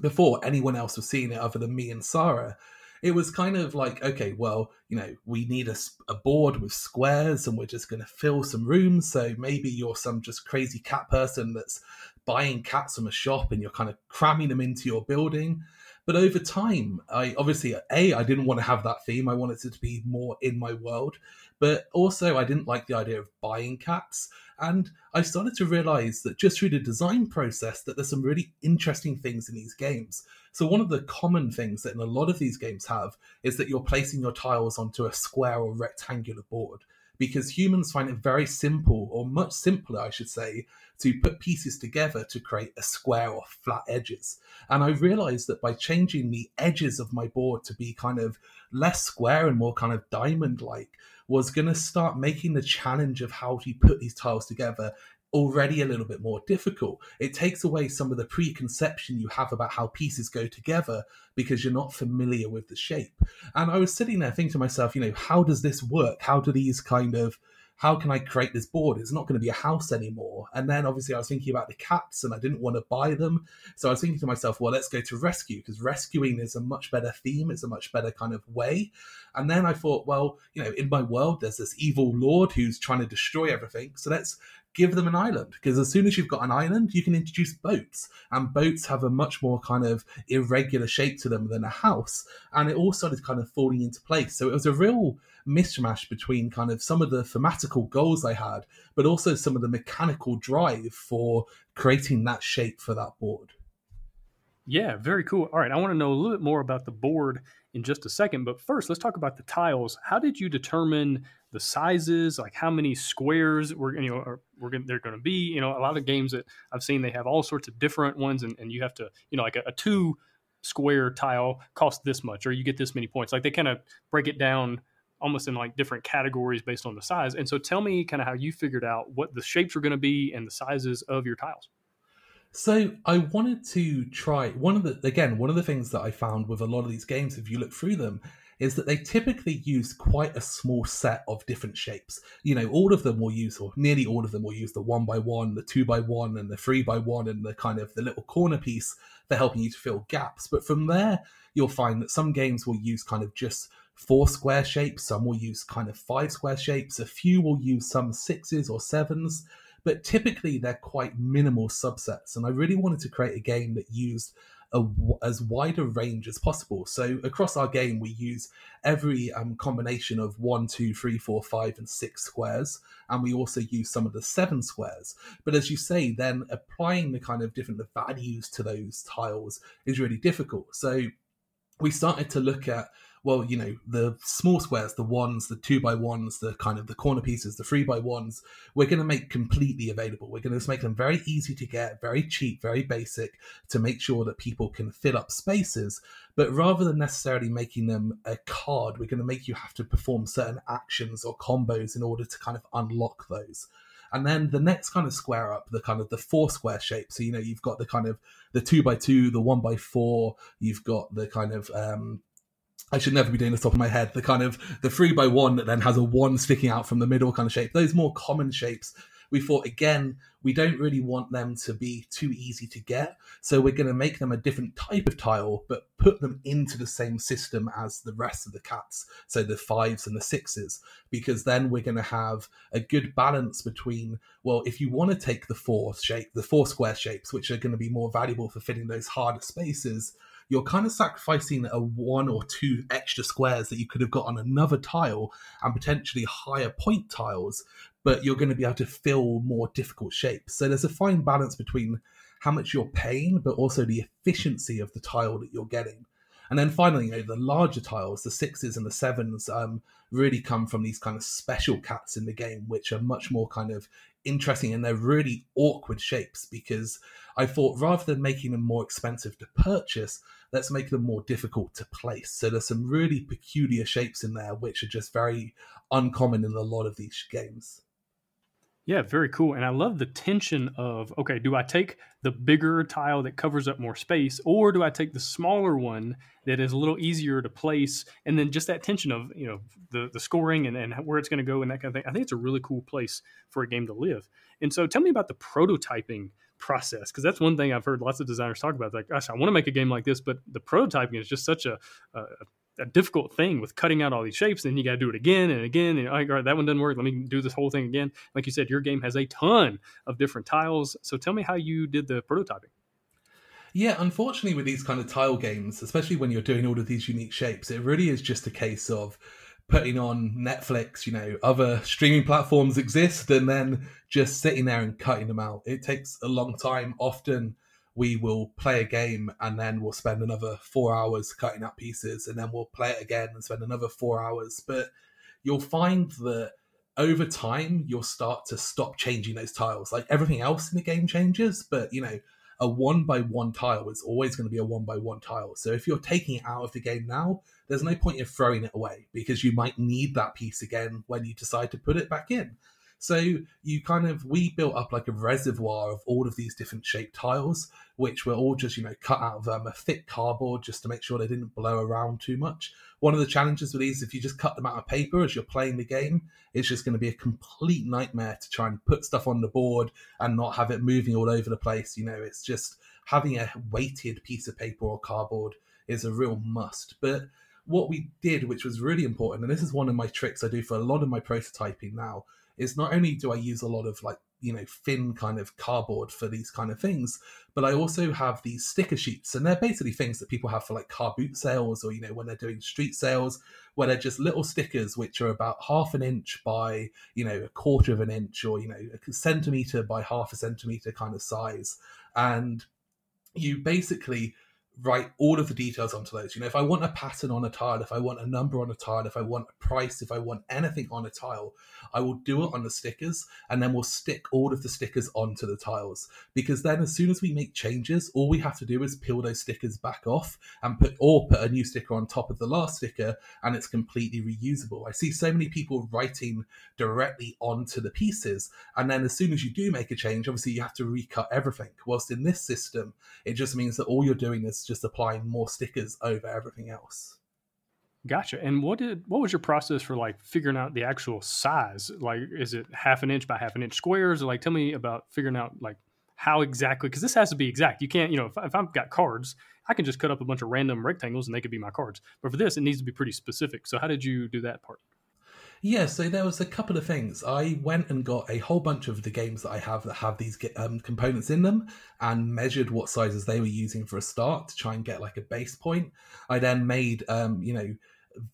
[0.00, 2.56] before anyone else was seeing it other than me and Sarah,
[3.02, 5.74] it was kind of like, okay, well, you know, we need a,
[6.08, 9.10] a board with squares and we're just going to fill some rooms.
[9.10, 11.80] So maybe you're some just crazy cat person that's
[12.24, 15.64] buying cats from a shop and you're kind of cramming them into your building.
[16.06, 19.28] But over time, I obviously, A, I didn't want to have that theme.
[19.28, 21.16] I wanted it to be more in my world.
[21.58, 24.28] But also, I didn't like the idea of buying cats.
[24.62, 28.52] And I started to realize that just through the design process, that there's some really
[28.62, 30.22] interesting things in these games.
[30.52, 33.56] So one of the common things that in a lot of these games have is
[33.56, 36.84] that you're placing your tiles onto a square or rectangular board
[37.18, 40.66] because humans find it very simple, or much simpler, I should say,
[40.98, 44.38] to put pieces together to create a square or flat edges.
[44.68, 48.38] And I realized that by changing the edges of my board to be kind of
[48.72, 50.90] less square and more kind of diamond like,
[51.28, 54.92] was going to start making the challenge of how to put these tiles together
[55.32, 57.00] already a little bit more difficult.
[57.18, 61.04] It takes away some of the preconception you have about how pieces go together
[61.34, 63.14] because you're not familiar with the shape.
[63.54, 66.20] And I was sitting there thinking to myself, you know, how does this work?
[66.20, 67.38] How do these kind of
[67.82, 68.98] how can I create this board?
[68.98, 70.46] It's not going to be a house anymore.
[70.54, 73.14] And then obviously I was thinking about the cats and I didn't want to buy
[73.14, 73.44] them.
[73.74, 76.60] So I was thinking to myself, well, let's go to rescue because rescuing is a
[76.60, 77.50] much better theme.
[77.50, 78.92] It's a much better kind of way.
[79.34, 82.78] And then I thought, well, you know, in my world, there's this evil lord who's
[82.78, 83.94] trying to destroy everything.
[83.96, 84.36] So let's
[84.74, 87.52] give them an island because as soon as you've got an island you can introduce
[87.54, 91.68] boats and boats have a much more kind of irregular shape to them than a
[91.68, 94.36] house and it all started kind of falling into place.
[94.36, 98.32] So it was a real mishmash between kind of some of the thematical goals i
[98.32, 103.50] had but also some of the mechanical drive for creating that shape for that board.
[104.66, 105.48] Yeah very cool.
[105.52, 107.40] All right i want to know a little bit more about the board
[107.74, 111.24] in just a second but first let's talk about the tiles how did you determine
[111.52, 115.22] the sizes, like how many squares we're you know are, we're gonna, they're going to
[115.22, 115.52] be.
[115.52, 118.16] You know, a lot of games that I've seen they have all sorts of different
[118.16, 120.16] ones, and, and you have to you know like a, a two
[120.62, 123.32] square tile costs this much, or you get this many points.
[123.32, 123.80] Like they kind of
[124.10, 124.80] break it down
[125.20, 127.34] almost in like different categories based on the size.
[127.34, 129.92] And so tell me kind of how you figured out what the shapes are going
[129.92, 131.68] to be and the sizes of your tiles.
[132.52, 136.10] So I wanted to try one of the again one of the things that I
[136.10, 138.20] found with a lot of these games, if you look through them,
[138.58, 142.20] is that they typically use quite a small set of different shapes.
[142.42, 144.82] You know, all of them will use, or nearly all of them will use the
[144.82, 147.78] one by one, the two by one, and the three by one, and the kind
[147.78, 148.94] of the little corner piece
[149.28, 150.46] for helping you to fill gaps.
[150.46, 151.20] But from there,
[151.54, 155.36] you'll find that some games will use kind of just four square shapes, some will
[155.36, 159.46] use kind of five square shapes, a few will use some sixes or sevens,
[159.84, 162.36] but typically they're quite minimal subsets.
[162.36, 164.32] And I really wanted to create a game that used
[164.72, 164.84] a,
[165.22, 166.86] as wide a range as possible.
[166.86, 168.48] So across our game, we use
[168.84, 173.60] every um, combination of one, two, three, four, five, and six squares, and we also
[173.60, 175.14] use some of the seven squares.
[175.44, 180.00] But as you say, then applying the kind of different values to those tiles is
[180.00, 180.74] really difficult.
[180.74, 181.02] So
[181.80, 182.88] we started to look at
[183.24, 186.88] well, you know, the small squares, the ones, the two by ones, the kind of
[186.88, 188.42] the corner pieces, the three by ones,
[188.74, 190.28] we're going to make completely available.
[190.28, 194.00] We're going to make them very easy to get, very cheap, very basic to make
[194.00, 196.00] sure that people can fill up spaces.
[196.34, 199.84] But rather than necessarily making them a card, we're going to make you have to
[199.84, 203.68] perform certain actions or combos in order to kind of unlock those.
[204.12, 207.12] And then the next kind of square up, the kind of the four square shape.
[207.12, 208.18] So, you know, you've got the kind of
[208.52, 212.20] the two by two, the one by four, you've got the kind of um,
[212.92, 214.12] I should never be doing this top of my head.
[214.12, 216.98] The kind of the three by one that then has a one sticking out from
[216.98, 217.72] the middle kind of shape.
[217.72, 218.94] Those more common shapes.
[219.30, 223.62] We thought again, we don't really want them to be too easy to get, so
[223.62, 226.86] we're going to make them a different type of tile, but put them into the
[226.86, 229.06] same system as the rest of the cats.
[229.28, 233.62] So the fives and the sixes, because then we're going to have a good balance
[233.62, 234.18] between.
[234.42, 237.56] Well, if you want to take the four shape, the four square shapes, which are
[237.56, 240.14] going to be more valuable for filling those harder spaces
[240.52, 244.26] you're kind of sacrificing a one or two extra squares that you could have got
[244.26, 247.64] on another tile and potentially higher point tiles,
[248.04, 250.54] but you're going to be able to fill more difficult shapes.
[250.54, 252.02] So there's a fine balance between
[252.40, 256.04] how much you're paying, but also the efficiency of the tile that you're getting.
[256.50, 260.42] And then finally, you know, the larger tiles, the sixes and the sevens, um, really
[260.42, 263.72] come from these kind of special cats in the game, which are much more kind
[263.72, 263.88] of
[264.24, 267.00] interesting and they're really awkward shapes because
[267.36, 270.20] I thought rather than making them more expensive to purchase,
[270.52, 272.30] let's make them more difficult to place.
[272.30, 275.54] So there's some really peculiar shapes in there which are just very
[275.90, 277.82] uncommon in a lot of these games.
[278.84, 279.54] Yeah, very cool.
[279.54, 283.68] And I love the tension of okay, do I take the bigger tile that covers
[283.68, 287.40] up more space, or do I take the smaller one that is a little easier
[287.40, 288.04] to place?
[288.26, 289.60] And then just that tension of you know
[289.92, 292.08] the the scoring and, and where it's going to go and that kind of thing.
[292.08, 294.28] I think it's a really cool place for a game to live.
[294.60, 296.30] And so, tell me about the prototyping
[296.62, 298.94] process because that's one thing I've heard lots of designers talk about.
[298.94, 301.44] Like, gosh, I want to make a game like this, but the prototyping is just
[301.44, 301.78] such a,
[302.14, 302.22] a,
[302.78, 304.64] a difficult thing with cutting out all these shapes.
[304.64, 305.98] and you got to do it again and again.
[305.98, 306.96] And all right, that one doesn't work.
[306.96, 308.12] Let me do this whole thing again.
[308.34, 310.96] Like you said, your game has a ton of different tiles.
[311.02, 312.70] So tell me how you did the prototyping.
[313.74, 317.08] Yeah, unfortunately, with these kind of tile games, especially when you're doing all of these
[317.08, 319.18] unique shapes, it really is just a case of
[319.72, 324.98] putting on Netflix, you know, other streaming platforms exist, and then just sitting there and
[324.98, 325.62] cutting them out.
[325.64, 326.94] It takes a long time.
[326.98, 327.56] Often
[327.94, 332.28] we will play a game and then we'll spend another four hours cutting out pieces,
[332.28, 334.62] and then we'll play it again and spend another four hours.
[334.64, 334.90] But
[335.42, 336.52] you'll find that
[336.98, 339.90] over time, you'll start to stop changing those tiles.
[339.90, 342.20] Like everything else in the game changes, but you know,
[342.60, 345.56] a one by one tile is always going to be a one by one tile.
[345.56, 347.40] So if you're taking it out of the game now,
[347.72, 351.24] there's no point in throwing it away because you might need that piece again when
[351.24, 352.58] you decide to put it back in.
[352.98, 356.84] So you kind of we built up like a reservoir of all of these different
[356.84, 360.62] shaped tiles, which were all just you know cut out of um, a thick cardboard
[360.62, 362.74] just to make sure they didn't blow around too much.
[363.00, 365.34] One of the challenges with these, if you just cut them out of paper as
[365.34, 368.84] you're playing the game, it's just going to be a complete nightmare to try and
[368.84, 371.96] put stuff on the board and not have it moving all over the place.
[371.96, 375.54] You know, it's just having a weighted piece of paper or cardboard
[375.88, 376.96] is a real must.
[377.00, 377.22] But
[377.72, 380.48] what we did, which was really important, and this is one of my tricks I
[380.48, 382.24] do for a lot of my prototyping now,
[382.58, 385.56] is not only do I use a lot of like you know thin kind of
[385.56, 387.18] cardboard for these kind of things
[387.54, 390.74] but i also have these sticker sheets and they're basically things that people have for
[390.74, 393.40] like car boot sales or you know when they're doing street sales
[393.76, 397.48] where they're just little stickers which are about half an inch by you know a
[397.50, 398.76] quarter of an inch or you know
[399.08, 401.78] a centimeter by half a centimeter kind of size
[402.16, 402.64] and
[403.34, 404.34] you basically
[404.80, 406.34] write all of the details onto those.
[406.34, 408.60] You know, if I want a pattern on a tile, if I want a number
[408.60, 411.52] on a tile, if I want a price, if I want anything on a tile,
[411.92, 415.10] I will do it on the stickers and then we'll stick all of the stickers
[415.14, 416.08] onto the tiles.
[416.34, 419.20] Because then as soon as we make changes, all we have to do is peel
[419.20, 422.46] those stickers back off and put or put a new sticker on top of the
[422.46, 424.88] last sticker and it's completely reusable.
[424.88, 426.46] I see so many people writing
[426.78, 430.52] directly onto the pieces and then as soon as you do make a change, obviously
[430.52, 431.70] you have to recut everything.
[431.86, 432.94] Whilst in this system,
[433.26, 437.18] it just means that all you're doing is just applying more stickers over everything else.
[438.06, 438.42] Gotcha.
[438.42, 441.90] And what did what was your process for like figuring out the actual size?
[442.00, 444.22] Like, is it half an inch by half an inch squares?
[444.22, 445.76] Or like, tell me about figuring out like
[446.16, 447.80] how exactly because this has to be exact.
[447.80, 449.36] You can't, you know, if, if I've got cards,
[449.68, 451.70] I can just cut up a bunch of random rectangles and they could be my
[451.70, 452.00] cards.
[452.22, 453.66] But for this, it needs to be pretty specific.
[453.66, 454.80] So how did you do that part?
[455.64, 457.22] Yeah, so there was a couple of things.
[457.22, 460.18] I went and got a whole bunch of the games that I have that have
[460.18, 461.68] these um, components in them
[462.00, 465.18] and measured what sizes they were using for a start to try and get like
[465.18, 465.92] a base point.
[466.28, 467.76] I then made, um, you know,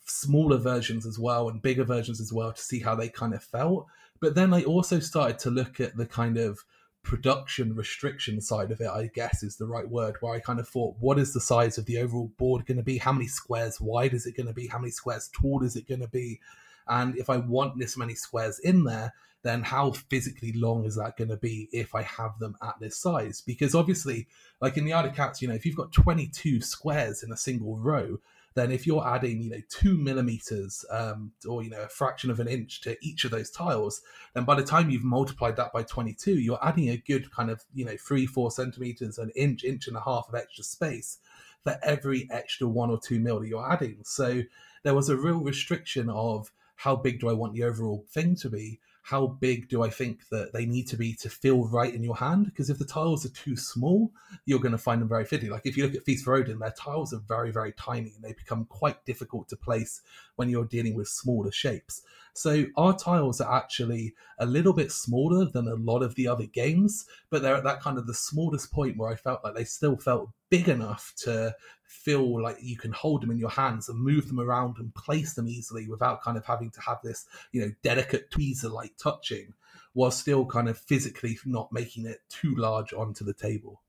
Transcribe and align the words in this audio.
smaller 0.07 0.57
versions 0.57 1.05
as 1.05 1.19
well 1.19 1.51
and 1.51 1.61
bigger 1.61 1.85
versions 1.85 2.19
as 2.19 2.33
well 2.33 2.51
to 2.51 2.63
see 2.63 2.81
how 2.81 2.95
they 2.95 3.11
kind 3.11 3.35
of 3.35 3.45
felt. 3.45 3.87
But 4.21 4.35
then 4.35 4.55
I 4.55 4.63
also 4.63 4.99
started 4.99 5.39
to 5.41 5.51
look 5.51 5.81
at 5.81 5.99
the 5.99 6.07
kind 6.07 6.39
of 6.39 6.59
production 7.03 7.75
restriction 7.75 8.41
side 8.41 8.71
of 8.71 8.81
it, 8.81 8.89
I 8.89 9.11
guess 9.15 9.43
is 9.43 9.59
the 9.59 9.67
right 9.67 9.89
word, 9.89 10.17
where 10.21 10.35
I 10.35 10.41
kind 10.41 10.61
of 10.61 10.69
thought, 10.69 10.97
what 10.99 11.19
is 11.19 11.35
the 11.35 11.43
size 11.43 11.77
of 11.77 11.85
the 11.85 11.99
overall 11.99 12.33
board 12.39 12.65
going 12.65 12.79
to 12.79 12.83
be? 12.83 12.97
How 12.97 13.13
many 13.13 13.27
squares 13.27 13.83
wide 13.83 14.15
is 14.15 14.25
it 14.25 14.35
going 14.35 14.47
to 14.47 14.55
be? 14.55 14.67
How 14.67 14.79
many 14.79 14.93
squares 14.93 15.29
tall 15.39 15.63
is 15.63 15.77
it 15.77 15.87
going 15.87 16.01
to 16.01 16.09
be? 16.09 16.41
And 16.89 17.17
if 17.17 17.31
I 17.31 17.37
want 17.37 17.79
this 17.79 17.97
many 17.97 18.15
squares 18.15 18.59
in 18.59 18.85
there, 18.85 19.15
then 19.43 19.63
how 19.63 19.93
physically 19.93 20.53
long 20.53 20.85
is 20.85 20.97
that 20.97 21.17
going 21.17 21.31
to 21.31 21.37
be 21.37 21.69
if 21.73 21.95
I 21.95 22.03
have 22.03 22.39
them 22.39 22.57
at 22.63 22.75
this 22.81 22.99
size? 22.99 23.41
Because 23.41 23.75
obviously, 23.75 24.27
like 24.61 24.77
in 24.77 24.85
the 24.85 24.93
Isle 24.93 25.07
of 25.07 25.15
Cats, 25.15 25.41
you 25.41 25.49
know, 25.49 25.55
if 25.55 25.65
you've 25.65 25.77
got 25.77 25.93
22 25.93 26.61
squares 26.61 27.23
in 27.23 27.33
a 27.33 27.37
single 27.37 27.79
row, 27.79 28.19
then 28.55 28.73
if 28.73 28.87
you're 28.87 29.07
adding, 29.07 29.41
you 29.41 29.51
know, 29.51 29.61
two 29.69 29.97
millimeters 29.97 30.85
um, 30.91 31.31
or, 31.49 31.63
you 31.63 31.71
know, 31.71 31.83
a 31.83 31.89
fraction 31.89 32.31
of 32.31 32.41
an 32.41 32.49
inch 32.49 32.81
to 32.81 32.97
each 33.01 33.25
of 33.25 33.31
those 33.31 33.51
tiles, 33.51 34.03
then 34.35 34.45
by 34.45 34.57
the 34.57 34.65
time 34.65 34.91
you've 34.91 35.05
multiplied 35.05 35.57
that 35.57 35.73
by 35.73 35.85
22, 35.85 36.41
you're 36.41 36.59
adding 36.61 36.89
a 36.89 36.97
good 36.97 37.31
kind 37.31 37.51
of, 37.51 37.65
you 37.73 37.85
know, 37.85 37.97
three, 37.97 38.27
four 38.27 38.51
centimeters, 38.51 39.19
an 39.19 39.31
inch, 39.37 39.63
inch 39.63 39.87
and 39.87 39.97
a 39.97 40.01
half 40.01 40.29
of 40.29 40.35
extra 40.35 40.65
space 40.65 41.19
for 41.63 41.79
every 41.85 42.29
extra 42.33 42.67
one 42.67 42.91
or 42.91 42.99
two 42.99 43.21
mil 43.21 43.41
that 43.41 43.49
you're 43.49 43.71
adding. 43.71 43.99
So 44.05 44.43
there 44.83 44.95
was 44.95 45.09
a 45.09 45.17
real 45.17 45.39
restriction 45.39 46.11
of 46.11 46.51
how 46.79 46.95
big 46.95 47.19
do 47.19 47.29
I 47.29 47.33
want 47.33 47.55
the 47.55 47.65
overall 47.65 48.07
thing 48.09 48.37
to 48.37 48.49
be? 48.49 48.79
How 49.03 49.27
big 49.27 49.69
do 49.69 49.83
I 49.83 49.91
think 49.91 50.29
that 50.31 50.53
they 50.53 50.65
need 50.65 50.87
to 50.89 50.97
be 50.97 51.13
to 51.15 51.29
feel 51.29 51.67
right 51.67 51.93
in 51.93 52.05
your 52.05 52.15
hand? 52.15 52.45
Because 52.47 52.71
if 52.71 52.79
the 52.79 52.85
tiles 52.85 53.27
are 53.27 53.31
too 53.31 53.57
small, 53.57 54.13
you're 54.47 54.61
going 54.61 54.73
to 54.73 54.79
find 54.79 55.01
them 55.01 55.09
very 55.09 55.25
fiddly. 55.25 55.51
Like 55.51 55.67
if 55.67 55.77
you 55.77 55.85
look 55.85 55.97
at 55.97 56.05
Feast 56.05 56.25
for 56.25 56.37
Odin, 56.37 56.61
their 56.61 56.71
tiles 56.71 57.13
are 57.13 57.21
very, 57.27 57.51
very 57.51 57.73
tiny 57.73 58.13
and 58.15 58.23
they 58.23 58.33
become 58.33 58.65
quite 58.67 59.05
difficult 59.05 59.49
to 59.49 59.57
place 59.57 60.03
when 60.37 60.49
you're 60.49 60.67
dealing 60.67 60.95
with 60.95 61.09
smaller 61.09 61.51
shapes. 61.51 62.03
So 62.35 62.67
our 62.77 62.97
tiles 62.97 63.41
are 63.41 63.53
actually 63.53 64.15
a 64.39 64.47
little 64.47 64.73
bit 64.73 64.93
smaller 64.93 65.47
than 65.47 65.67
a 65.67 65.75
lot 65.75 66.05
of 66.05 66.15
the 66.15 66.29
other 66.29 66.47
games, 66.47 67.07
but 67.29 67.43
they're 67.43 67.57
at 67.57 67.65
that 67.65 67.83
kind 67.83 67.99
of 67.99 68.07
the 68.07 68.15
smallest 68.15 68.71
point 68.71 68.97
where 68.97 69.11
I 69.11 69.17
felt 69.17 69.43
like 69.43 69.57
they 69.57 69.65
still 69.65 69.97
felt 69.97 70.31
big 70.49 70.69
enough 70.69 71.13
to 71.25 71.57
feel 71.89 72.41
like 72.41 72.59
you 72.61 72.77
can 72.77 72.93
hold 72.93 73.23
them 73.23 73.31
in 73.31 73.39
your 73.39 73.51
hands 73.51 73.89
and 73.89 73.99
move 73.99 74.29
them 74.29 74.39
around 74.39 74.77
and 74.79 74.95
place 74.95 75.33
them 75.33 75.49
easily 75.49 75.89
without 75.89 76.23
kind 76.23 76.37
of 76.37 76.45
having 76.45 76.71
to 76.71 76.81
have 76.83 76.99
this, 77.03 77.27
you 77.51 77.61
know, 77.63 77.73
delicate 77.83 78.31
tweezer 78.31 78.71
like 78.71 78.93
touching 78.99 79.55
while 79.95 80.11
still 80.11 80.45
kind 80.45 80.69
of 80.69 80.79
physically 80.79 81.39
not 81.47 81.73
making 81.73 82.05
it 82.05 82.21
too 82.29 82.55
large 82.55 82.93
onto 82.93 83.25
the 83.25 83.33
table. 83.33 83.83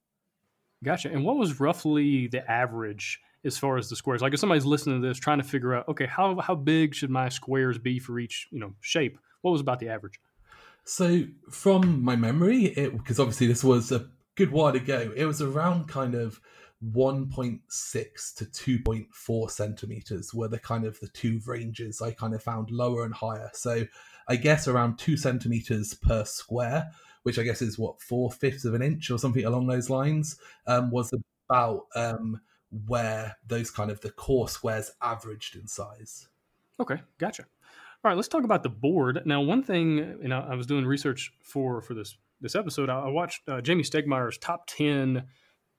Gotcha. 0.82 1.12
And 1.12 1.26
what 1.26 1.36
was 1.36 1.60
roughly 1.60 2.28
the 2.28 2.50
average 2.50 3.20
as 3.44 3.58
far 3.58 3.78
as 3.78 3.90
the 3.90 3.98
squares? 3.98 4.22
Like 4.22 4.34
if 4.34 4.40
somebody's 4.40 4.66
listening 4.66 5.02
to 5.02 5.08
this 5.08 5.20
trying 5.20 5.40
to 5.40 5.44
figure 5.44 5.76
out, 5.76 5.90
okay, 5.90 6.06
how 6.06 6.40
how 6.40 6.56
big 6.56 6.96
should 6.96 7.10
my 7.10 7.28
squares 7.28 7.78
be 7.78 8.00
for 8.00 8.18
each, 8.18 8.48
you 8.50 8.60
know, 8.60 8.74
shape? 8.80 9.20
What 9.42 9.52
was 9.52 9.62
about 9.62 9.80
the 9.80 9.90
average? 9.90 10.20
So 10.86 11.26
from 11.52 12.02
my 12.02 12.16
memory, 12.16 12.68
it 12.68 12.98
because 12.98 13.20
obviously 13.20 13.48
this 13.48 13.64
was 13.64 13.92
a 13.92 14.08
good 14.36 14.52
while 14.52 14.74
ago, 14.74 15.12
it 15.14 15.26
was 15.26 15.42
around 15.42 15.90
kind 15.90 16.16
of 16.16 16.40
1.6 16.86 18.36
to 18.36 18.46
2.4 18.46 19.52
centimeters 19.52 20.34
were 20.34 20.48
the 20.48 20.60
kind 20.60 20.86
of 20.86 21.00
the 21.00 21.10
two 21.10 21.42
ranges 21.46 22.02
I 22.02 22.12
kind 22.12 22.34
of 22.34 22.42
found 22.42 22.72
lower 22.72 23.04
and 23.04 23.14
higher. 23.14 23.50
So 23.54 23.86
I 24.28 24.36
guess 24.38 24.68
around 24.68 24.98
two 24.98 25.18
centimeters 25.18 25.94
per 25.94 26.24
square, 26.24 26.92
which 27.24 27.38
I 27.38 27.44
guess 27.44 27.62
is 27.62 27.78
what 27.78 28.02
four 28.02 28.32
fifths 28.32 28.64
of 28.64 28.74
an 28.74 28.82
inch 28.82 29.12
or 29.12 29.18
something 29.18 29.44
along 29.44 29.68
those 29.68 29.90
lines, 29.90 30.38
um, 30.68 30.90
was 30.90 31.14
about 31.50 31.88
um, 31.96 32.40
where 32.88 33.36
those 33.46 33.72
kind 33.72 33.92
of 33.92 34.00
the 34.02 34.12
core 34.12 34.48
squares 34.48 34.92
averaged 35.02 35.56
in 35.56 35.68
size. 35.68 36.28
Okay, 36.80 37.02
gotcha. 37.18 37.44
All 38.04 38.10
right, 38.10 38.16
let's 38.16 38.30
talk 38.30 38.46
about 38.46 38.64
the 38.64 38.70
board. 38.70 39.24
Now, 39.26 39.42
one 39.42 39.64
thing, 39.64 39.98
you 40.22 40.30
know, 40.30 40.46
I 40.50 40.56
was 40.56 40.66
doing 40.66 40.86
research 40.86 41.34
for 41.42 41.82
for 41.82 41.94
this 41.94 42.18
this 42.40 42.56
episode. 42.56 42.90
I 42.90 43.10
watched 43.10 43.42
uh, 43.50 43.60
Jamey 43.60 43.86
Stegmaier's 43.86 44.38
top 44.38 44.68
ten 44.68 45.26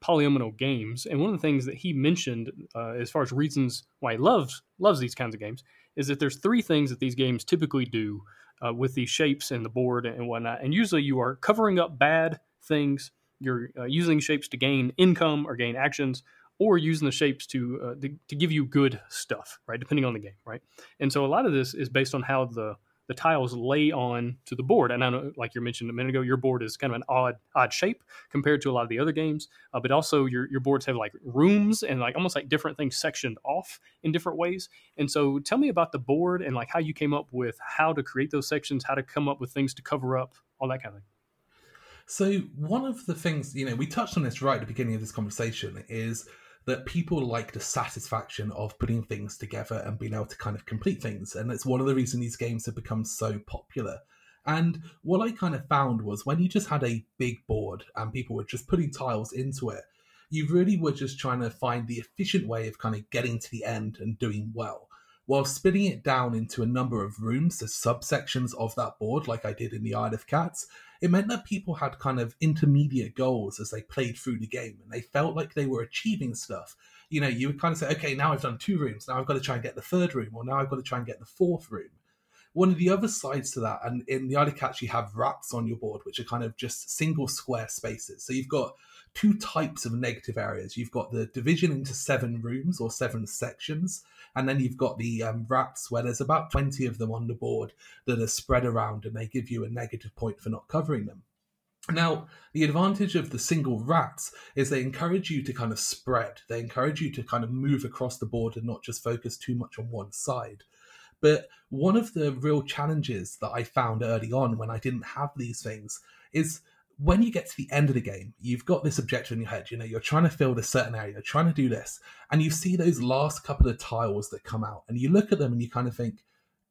polyomino 0.00 0.56
games. 0.56 1.06
And 1.06 1.20
one 1.20 1.32
of 1.32 1.36
the 1.36 1.42
things 1.46 1.66
that 1.66 1.76
he 1.76 1.92
mentioned, 1.92 2.50
uh, 2.74 2.92
as 2.92 3.10
far 3.10 3.22
as 3.22 3.32
reasons 3.32 3.84
why 4.00 4.12
he 4.12 4.18
loves 4.18 4.62
loves 4.78 5.00
these 5.00 5.14
kinds 5.14 5.34
of 5.34 5.40
games, 5.40 5.62
is 5.96 6.06
that 6.08 6.20
there's 6.20 6.38
three 6.38 6.62
things 6.62 6.90
that 6.90 7.00
these 7.00 7.14
games 7.14 7.44
typically 7.44 7.84
do 7.84 8.22
uh, 8.64 8.72
with 8.72 8.94
these 8.94 9.10
shapes 9.10 9.50
and 9.50 9.64
the 9.64 9.68
board 9.68 10.06
and 10.06 10.28
whatnot. 10.28 10.62
And 10.62 10.72
usually, 10.74 11.02
you 11.02 11.20
are 11.20 11.36
covering 11.36 11.78
up 11.78 11.98
bad 11.98 12.40
things. 12.64 13.12
You're 13.40 13.70
uh, 13.78 13.84
using 13.84 14.20
shapes 14.20 14.48
to 14.48 14.56
gain 14.56 14.92
income 14.96 15.46
or 15.46 15.56
gain 15.56 15.76
actions, 15.76 16.22
or 16.58 16.76
using 16.76 17.06
the 17.06 17.12
shapes 17.12 17.46
to, 17.46 17.80
uh, 17.82 17.94
to 18.00 18.10
to 18.28 18.36
give 18.36 18.52
you 18.52 18.64
good 18.66 19.00
stuff, 19.08 19.58
right? 19.66 19.80
Depending 19.80 20.04
on 20.04 20.12
the 20.12 20.20
game, 20.20 20.36
right? 20.44 20.60
And 21.00 21.12
so 21.12 21.24
a 21.24 21.28
lot 21.28 21.46
of 21.46 21.52
this 21.52 21.74
is 21.74 21.88
based 21.88 22.14
on 22.14 22.22
how 22.22 22.44
the 22.46 22.74
the 23.11 23.14
tiles 23.14 23.53
lay 23.57 23.90
on 23.90 24.37
to 24.46 24.55
the 24.55 24.62
board. 24.62 24.92
And 24.92 25.03
I 25.03 25.11
know, 25.11 25.33
like 25.37 25.57
you 25.57 25.61
mentioned 25.61 25.90
a 25.90 25.92
minute 25.92 26.11
ago, 26.11 26.20
your 26.20 26.37
board 26.37 26.62
is 26.62 26.77
kind 26.77 26.92
of 26.92 26.94
an 26.94 27.03
odd 27.09 27.35
odd 27.57 27.73
shape 27.73 28.05
compared 28.31 28.62
to 28.62 28.70
a 28.70 28.73
lot 28.73 28.85
of 28.85 28.88
the 28.88 29.01
other 29.01 29.11
games. 29.11 29.49
Uh, 29.75 29.81
but 29.81 29.90
also 29.90 30.27
your 30.27 30.49
your 30.49 30.61
boards 30.61 30.87
have 30.87 30.94
like 30.94 31.11
rooms 31.25 31.83
and 31.83 31.99
like 31.99 32.14
almost 32.14 32.37
like 32.37 32.49
different 32.49 32.77
things 32.77 32.96
sectioned 32.96 33.37
off 33.44 33.81
in 34.05 34.12
different 34.12 34.38
ways. 34.38 34.68
And 34.96 35.11
so 35.11 35.40
tell 35.40 35.59
me 35.59 35.70
about 35.70 35.90
the 35.90 35.99
board 35.99 36.40
and 36.40 36.55
like 36.55 36.68
how 36.70 36.79
you 36.79 36.94
came 36.94 37.12
up 37.12 37.27
with 37.33 37.59
how 37.61 37.92
to 37.92 38.01
create 38.05 38.31
those 38.31 38.46
sections, 38.46 38.85
how 38.85 38.94
to 38.94 39.03
come 39.03 39.29
up 39.29 39.40
with 39.40 39.51
things 39.51 39.75
to 39.75 39.83
cover 39.83 40.16
up, 40.16 40.37
all 40.61 40.68
that 40.68 40.81
kind 40.81 40.94
of 40.94 41.01
thing. 41.01 41.09
So 42.07 42.46
one 42.55 42.85
of 42.85 43.05
the 43.07 43.14
things, 43.14 43.57
you 43.57 43.68
know, 43.68 43.75
we 43.75 43.88
touched 43.88 44.16
on 44.16 44.23
this 44.23 44.40
right 44.40 44.55
at 44.55 44.61
the 44.61 44.66
beginning 44.66 44.94
of 44.94 45.01
this 45.01 45.11
conversation 45.11 45.83
is 45.88 46.29
that 46.70 46.87
people 46.87 47.20
like 47.20 47.52
the 47.52 47.61
satisfaction 47.61 48.52
of 48.52 48.78
putting 48.78 49.02
things 49.02 49.37
together 49.37 49.83
and 49.85 49.98
being 49.98 50.14
able 50.14 50.24
to 50.24 50.38
kind 50.38 50.54
of 50.54 50.66
complete 50.66 51.02
things. 51.02 51.35
And 51.35 51.50
it's 51.50 51.66
one 51.66 51.80
of 51.80 51.87
the 51.87 51.94
reasons 51.96 52.20
these 52.20 52.37
games 52.37 52.64
have 52.66 52.76
become 52.76 53.04
so 53.04 53.40
popular. 53.40 53.98
And 54.46 54.80
what 55.02 55.20
I 55.20 55.33
kind 55.33 55.56
of 55.56 55.66
found 55.66 56.00
was 56.00 56.24
when 56.24 56.38
you 56.38 56.48
just 56.48 56.68
had 56.68 56.85
a 56.85 57.04
big 57.18 57.44
board 57.48 57.83
and 57.96 58.12
people 58.12 58.37
were 58.37 58.44
just 58.44 58.68
putting 58.68 58.92
tiles 58.92 59.33
into 59.33 59.70
it, 59.70 59.83
you 60.30 60.46
really 60.48 60.78
were 60.78 60.92
just 60.92 61.18
trying 61.18 61.40
to 61.40 61.50
find 61.50 61.88
the 61.88 61.98
efficient 61.98 62.46
way 62.46 62.68
of 62.68 62.78
kind 62.78 62.94
of 62.94 63.11
getting 63.11 63.40
to 63.40 63.50
the 63.50 63.64
end 63.64 63.98
and 63.98 64.16
doing 64.18 64.52
well. 64.54 64.87
While 65.26 65.44
splitting 65.44 65.85
it 65.85 66.02
down 66.02 66.35
into 66.35 66.62
a 66.62 66.66
number 66.66 67.04
of 67.04 67.22
rooms, 67.22 67.59
the 67.59 67.66
subsections 67.66 68.52
of 68.59 68.74
that 68.74 68.98
board, 68.98 69.28
like 69.28 69.44
I 69.44 69.52
did 69.52 69.72
in 69.72 69.85
the 69.85 69.94
Isle 69.94 70.14
of 70.14 70.26
Cats, 70.26 70.66
it 71.00 71.11
meant 71.11 71.28
that 71.28 71.44
people 71.44 71.76
had 71.76 71.98
kind 71.98 72.20
of 72.20 72.35
intermediate 72.40 73.14
goals 73.14 73.61
as 73.61 73.70
they 73.70 73.83
played 73.83 74.18
through 74.18 74.38
the 74.38 74.46
game 74.46 74.78
and 74.83 74.92
they 74.92 75.00
felt 75.00 75.37
like 75.37 75.54
they 75.54 75.66
were 75.66 75.83
achieving 75.83 76.35
stuff. 76.35 76.76
You 77.09 77.20
know, 77.20 77.28
you 77.28 77.46
would 77.46 77.61
kind 77.61 77.72
of 77.72 77.78
say, 77.78 77.88
okay, 77.92 78.14
now 78.14 78.33
I've 78.33 78.42
done 78.42 78.59
two 78.59 78.78
rooms, 78.78 79.09
now 79.09 79.18
I've 79.18 79.26
got 79.26 79.35
to 79.35 79.40
try 79.40 79.54
and 79.54 79.62
get 79.62 79.76
the 79.76 79.83
third 79.83 80.14
room, 80.14 80.30
or 80.35 80.44
now 80.44 80.56
I've 80.56 80.70
got 80.70 80.76
to 80.76 80.83
try 80.83 80.98
and 80.98 81.06
get 81.06 81.20
the 81.20 81.26
fourth 81.26 81.70
room. 81.70 81.90
One 82.52 82.70
of 82.70 82.78
the 82.78 82.90
other 82.90 83.09
sides 83.09 83.52
to 83.52 83.61
that, 83.61 83.80
and 83.85 84.02
in 84.09 84.26
the 84.26 84.37
Isle 84.37 84.48
of 84.48 84.56
Cats, 84.56 84.83
you 84.83 84.88
have 84.88 85.14
wraps 85.14 85.54
on 85.54 85.68
your 85.68 85.76
board, 85.76 86.00
which 86.04 86.18
are 86.18 86.24
kind 86.24 86.42
of 86.42 86.56
just 86.56 86.90
single 86.90 87.28
square 87.28 87.68
spaces. 87.68 88.24
So 88.24 88.33
you've 88.33 88.48
got 88.48 88.74
two 89.14 89.35
types 89.35 89.85
of 89.85 89.92
negative 89.92 90.38
areas. 90.38 90.77
You've 90.77 90.90
got 90.90 91.11
the 91.11 91.27
division 91.27 91.73
into 91.73 91.94
seven 91.94 92.40
rooms 92.40 92.81
or 92.81 92.90
seven 92.90 93.27
sections, 93.27 94.03
and 94.37 94.49
then 94.49 94.61
you've 94.61 94.77
got 94.77 94.99
the 94.99 95.23
um, 95.23 95.46
where 95.90 96.03
there's 96.03 96.20
about 96.20 96.51
20 96.51 96.87
of 96.87 96.99
them 96.99 97.12
on 97.12 97.27
the 97.27 97.35
board 97.35 97.73
that 98.07 98.20
are 98.20 98.27
spread 98.27 98.64
around 98.64 99.05
and 99.05 99.14
they 99.14 99.27
give 99.27 99.51
you 99.51 99.64
a 99.64 99.70
negative 99.70 100.14
point 100.14 100.40
for 100.40 100.51
not 100.51 100.68
covering 100.68 101.07
them. 101.07 101.23
Now, 101.90 102.29
the 102.53 102.62
advantage 102.62 103.16
of 103.16 103.31
the 103.31 103.38
single 103.38 103.81
rats 103.81 104.33
is 104.55 104.70
they 104.70 104.83
encourage 104.83 105.31
you 105.31 105.42
to 105.42 105.53
kind 105.53 105.73
of 105.73 105.81
spread. 105.81 106.40
They 106.49 106.61
encourage 106.61 107.01
you 107.01 107.11
to 107.12 107.23
kind 107.23 107.42
of 107.42 107.51
move 107.51 107.85
across 107.85 108.18
the 108.18 108.27
board 108.27 108.57
and 108.57 108.66
not 108.66 108.83
just 108.83 109.03
focus 109.03 109.37
too 109.37 109.55
much 109.55 109.79
on 109.79 109.90
one 109.90 110.12
side. 110.12 110.64
But 111.20 111.49
one 111.70 111.96
of 111.96 112.14
the 112.14 112.33
real 112.33 112.62
challenges 112.62 113.37
that 113.40 113.51
I 113.51 113.64
found 113.64 114.03
early 114.03 114.33
on 114.33 114.59
when 114.59 114.70
I 114.70 114.79
didn't 114.79 115.05
have 115.05 115.31
these 115.37 115.62
things 115.62 116.01
is 116.33 116.61
when 117.02 117.22
you 117.22 117.32
get 117.32 117.48
to 117.48 117.56
the 117.56 117.68
end 117.72 117.88
of 117.88 117.94
the 117.94 118.00
game, 118.00 118.34
you've 118.40 118.66
got 118.66 118.84
this 118.84 118.98
objective 118.98 119.32
in 119.32 119.40
your 119.40 119.50
head. 119.50 119.70
You 119.70 119.78
know, 119.78 119.84
you're 119.84 120.00
trying 120.00 120.24
to 120.24 120.30
fill 120.30 120.54
this 120.54 120.68
certain 120.68 120.94
area, 120.94 121.14
you're 121.14 121.22
trying 121.22 121.46
to 121.46 121.52
do 121.52 121.68
this, 121.68 122.00
and 122.30 122.42
you 122.42 122.50
see 122.50 122.76
those 122.76 123.00
last 123.00 123.42
couple 123.42 123.68
of 123.68 123.78
tiles 123.78 124.28
that 124.30 124.44
come 124.44 124.64
out, 124.64 124.84
and 124.88 124.98
you 124.98 125.08
look 125.08 125.32
at 125.32 125.38
them 125.38 125.52
and 125.52 125.62
you 125.62 125.70
kind 125.70 125.88
of 125.88 125.96
think, 125.96 126.22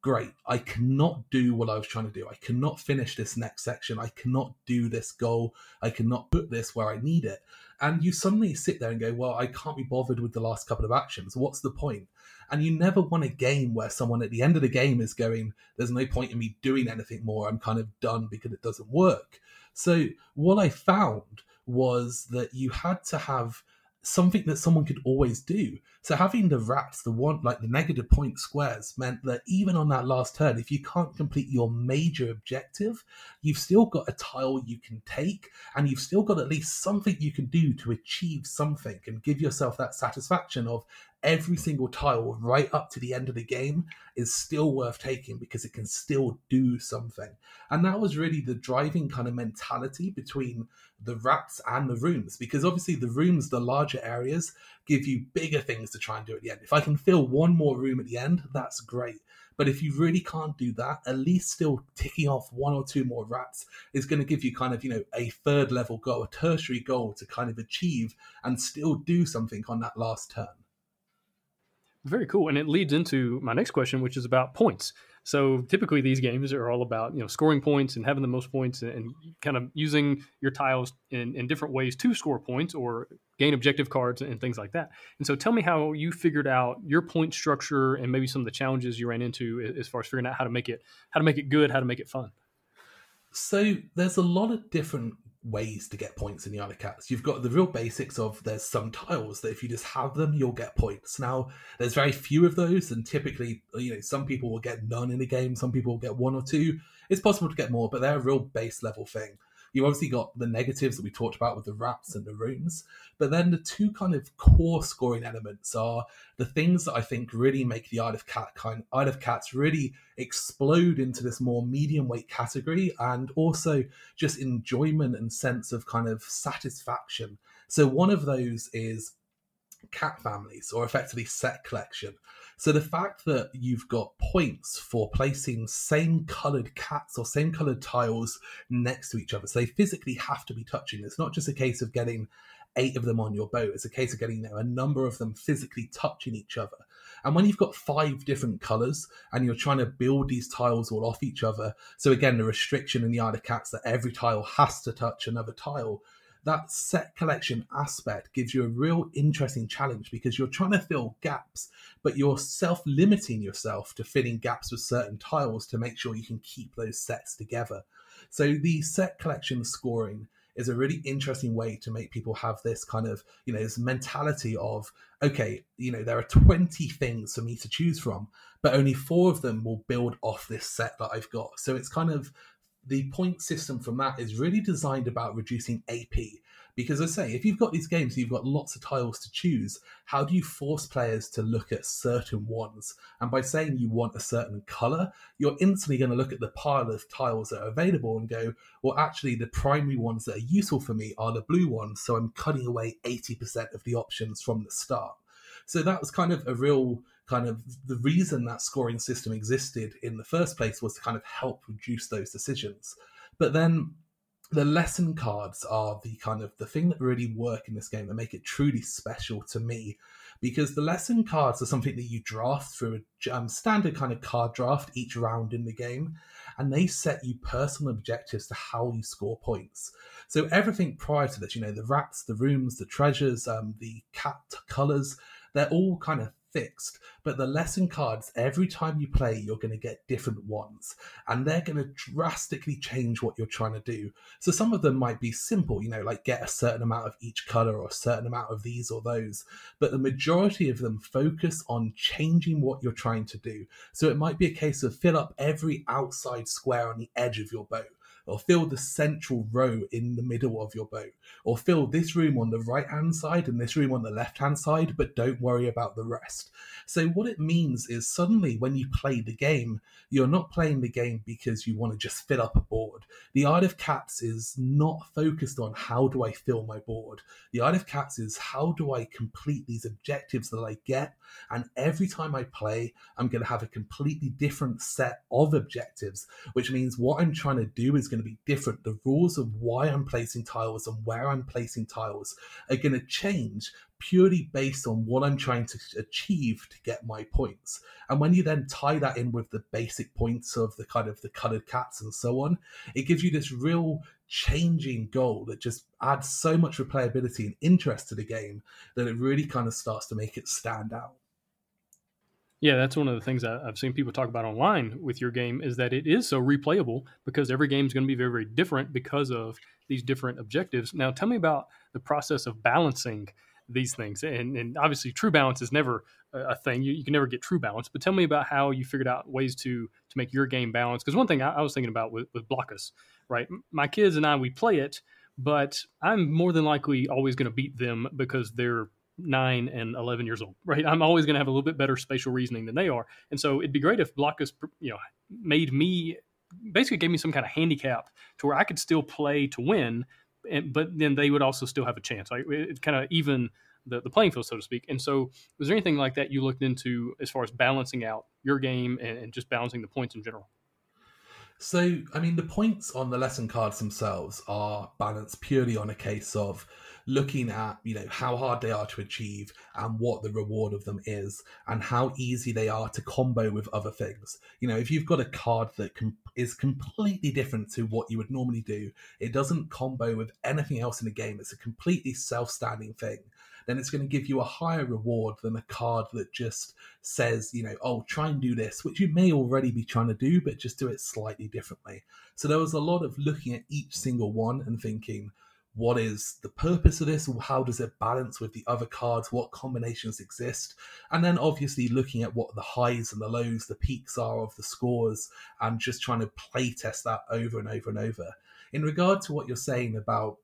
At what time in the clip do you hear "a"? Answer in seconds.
13.24-13.28, 34.08-34.12, 65.14-65.30, 66.24-66.30, 94.18-94.22, 105.22-105.26, 108.18-108.22, 141.48-141.54, 143.84-143.90, 144.56-144.64, 158.64-158.68, 170.68-170.74, 194.14-194.20, 206.46-206.54, 223.28-223.36, 246.42-246.48, 247.88-247.92, 254.46-254.54, 272.56-272.60, 283.62-283.68, 326.34-326.54, 341.46-341.50, 351.96-352.00, 365.90-365.94, 375.20-375.24, 381.52-381.58, 384.40-384.44, 385.56-385.62, 392.72-392.80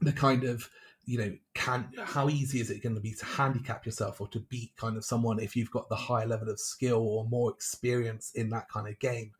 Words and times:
the 0.00 0.12
kind 0.12 0.44
of 0.44 0.68
you 1.06 1.18
know 1.18 1.32
can 1.54 1.88
how 2.04 2.28
easy 2.28 2.60
is 2.60 2.70
it 2.70 2.82
going 2.82 2.94
to 2.94 3.00
be 3.00 3.12
to 3.12 3.24
handicap 3.24 3.86
yourself 3.86 4.20
or 4.20 4.28
to 4.28 4.40
beat 4.40 4.76
kind 4.76 4.96
of 4.96 5.04
someone 5.04 5.38
if 5.38 5.56
you've 5.56 5.70
got 5.70 5.88
the 5.88 5.96
higher 5.96 6.26
level 6.26 6.50
of 6.50 6.60
skill 6.60 6.98
or 6.98 7.24
more 7.28 7.50
experience 7.52 8.32
in 8.34 8.50
that 8.50 8.68
kind 8.68 8.88
of 8.88 8.98
game? 8.98 9.30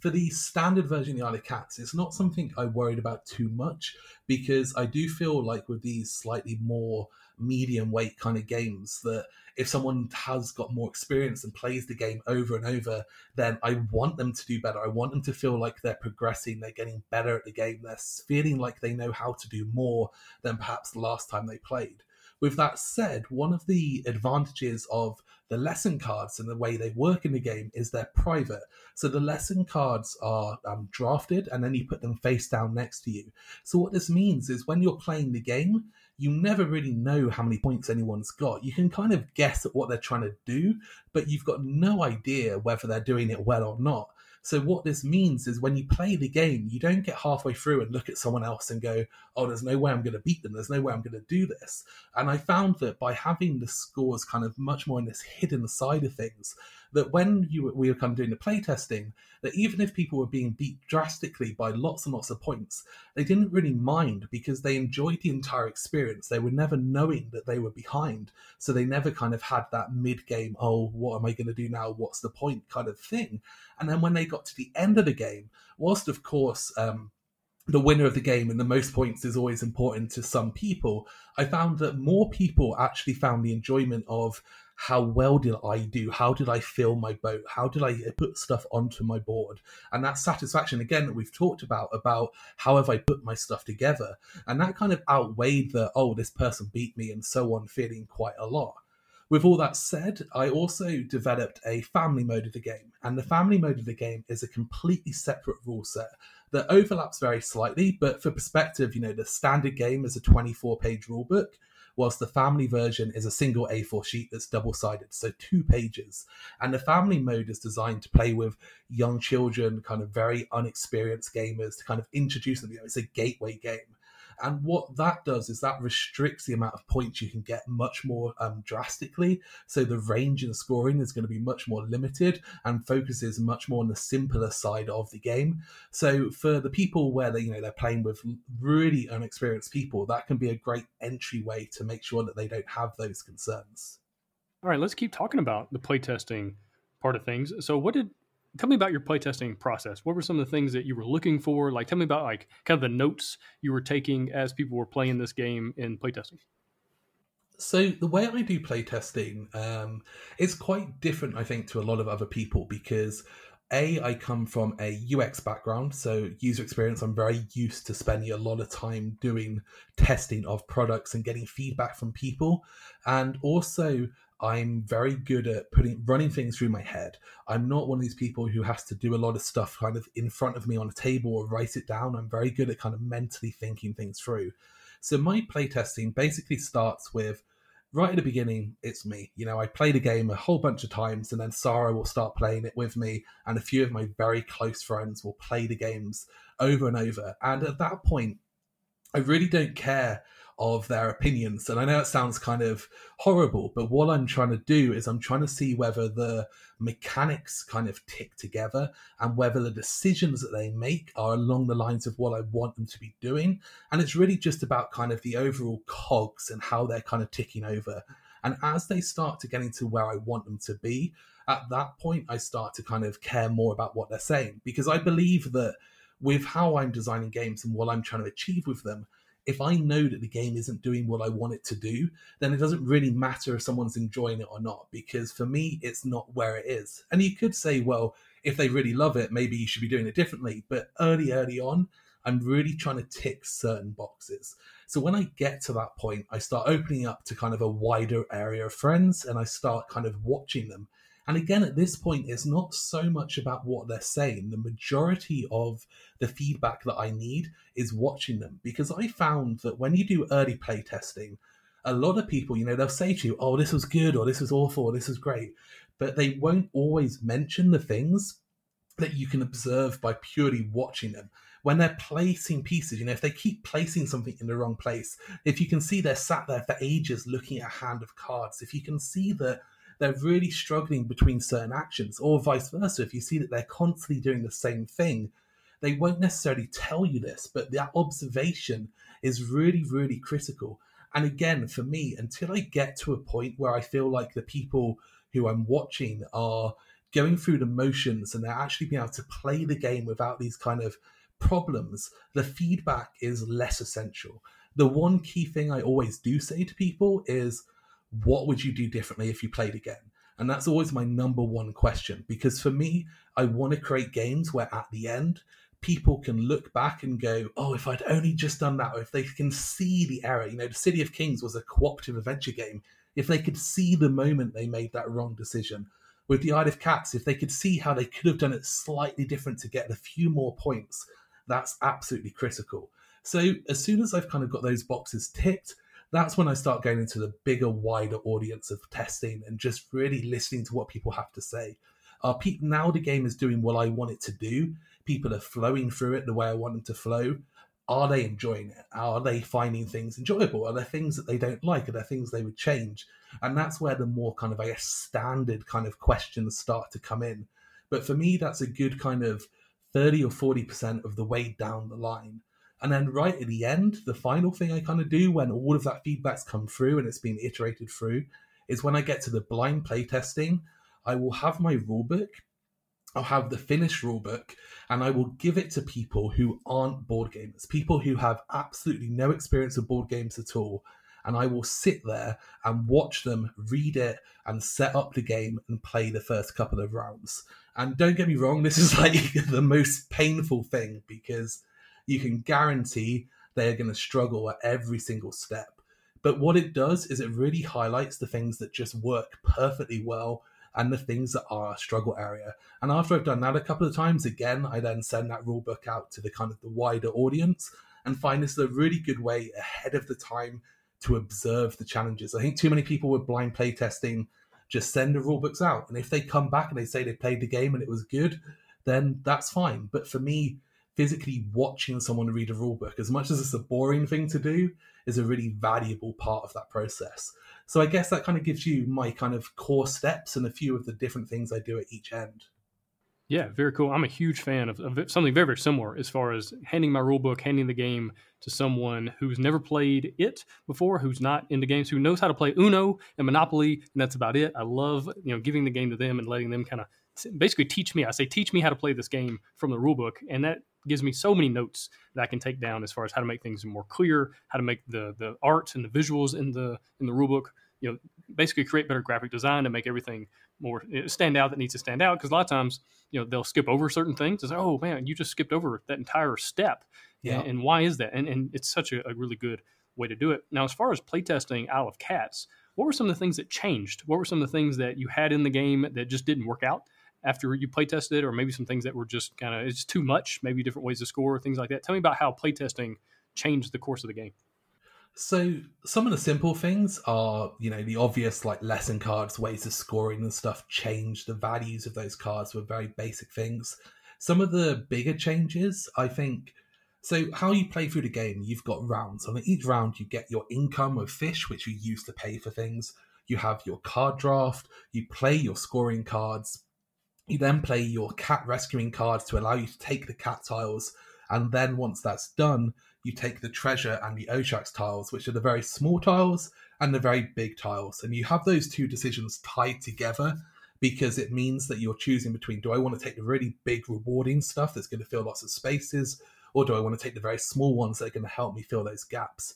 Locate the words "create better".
458.64-459.02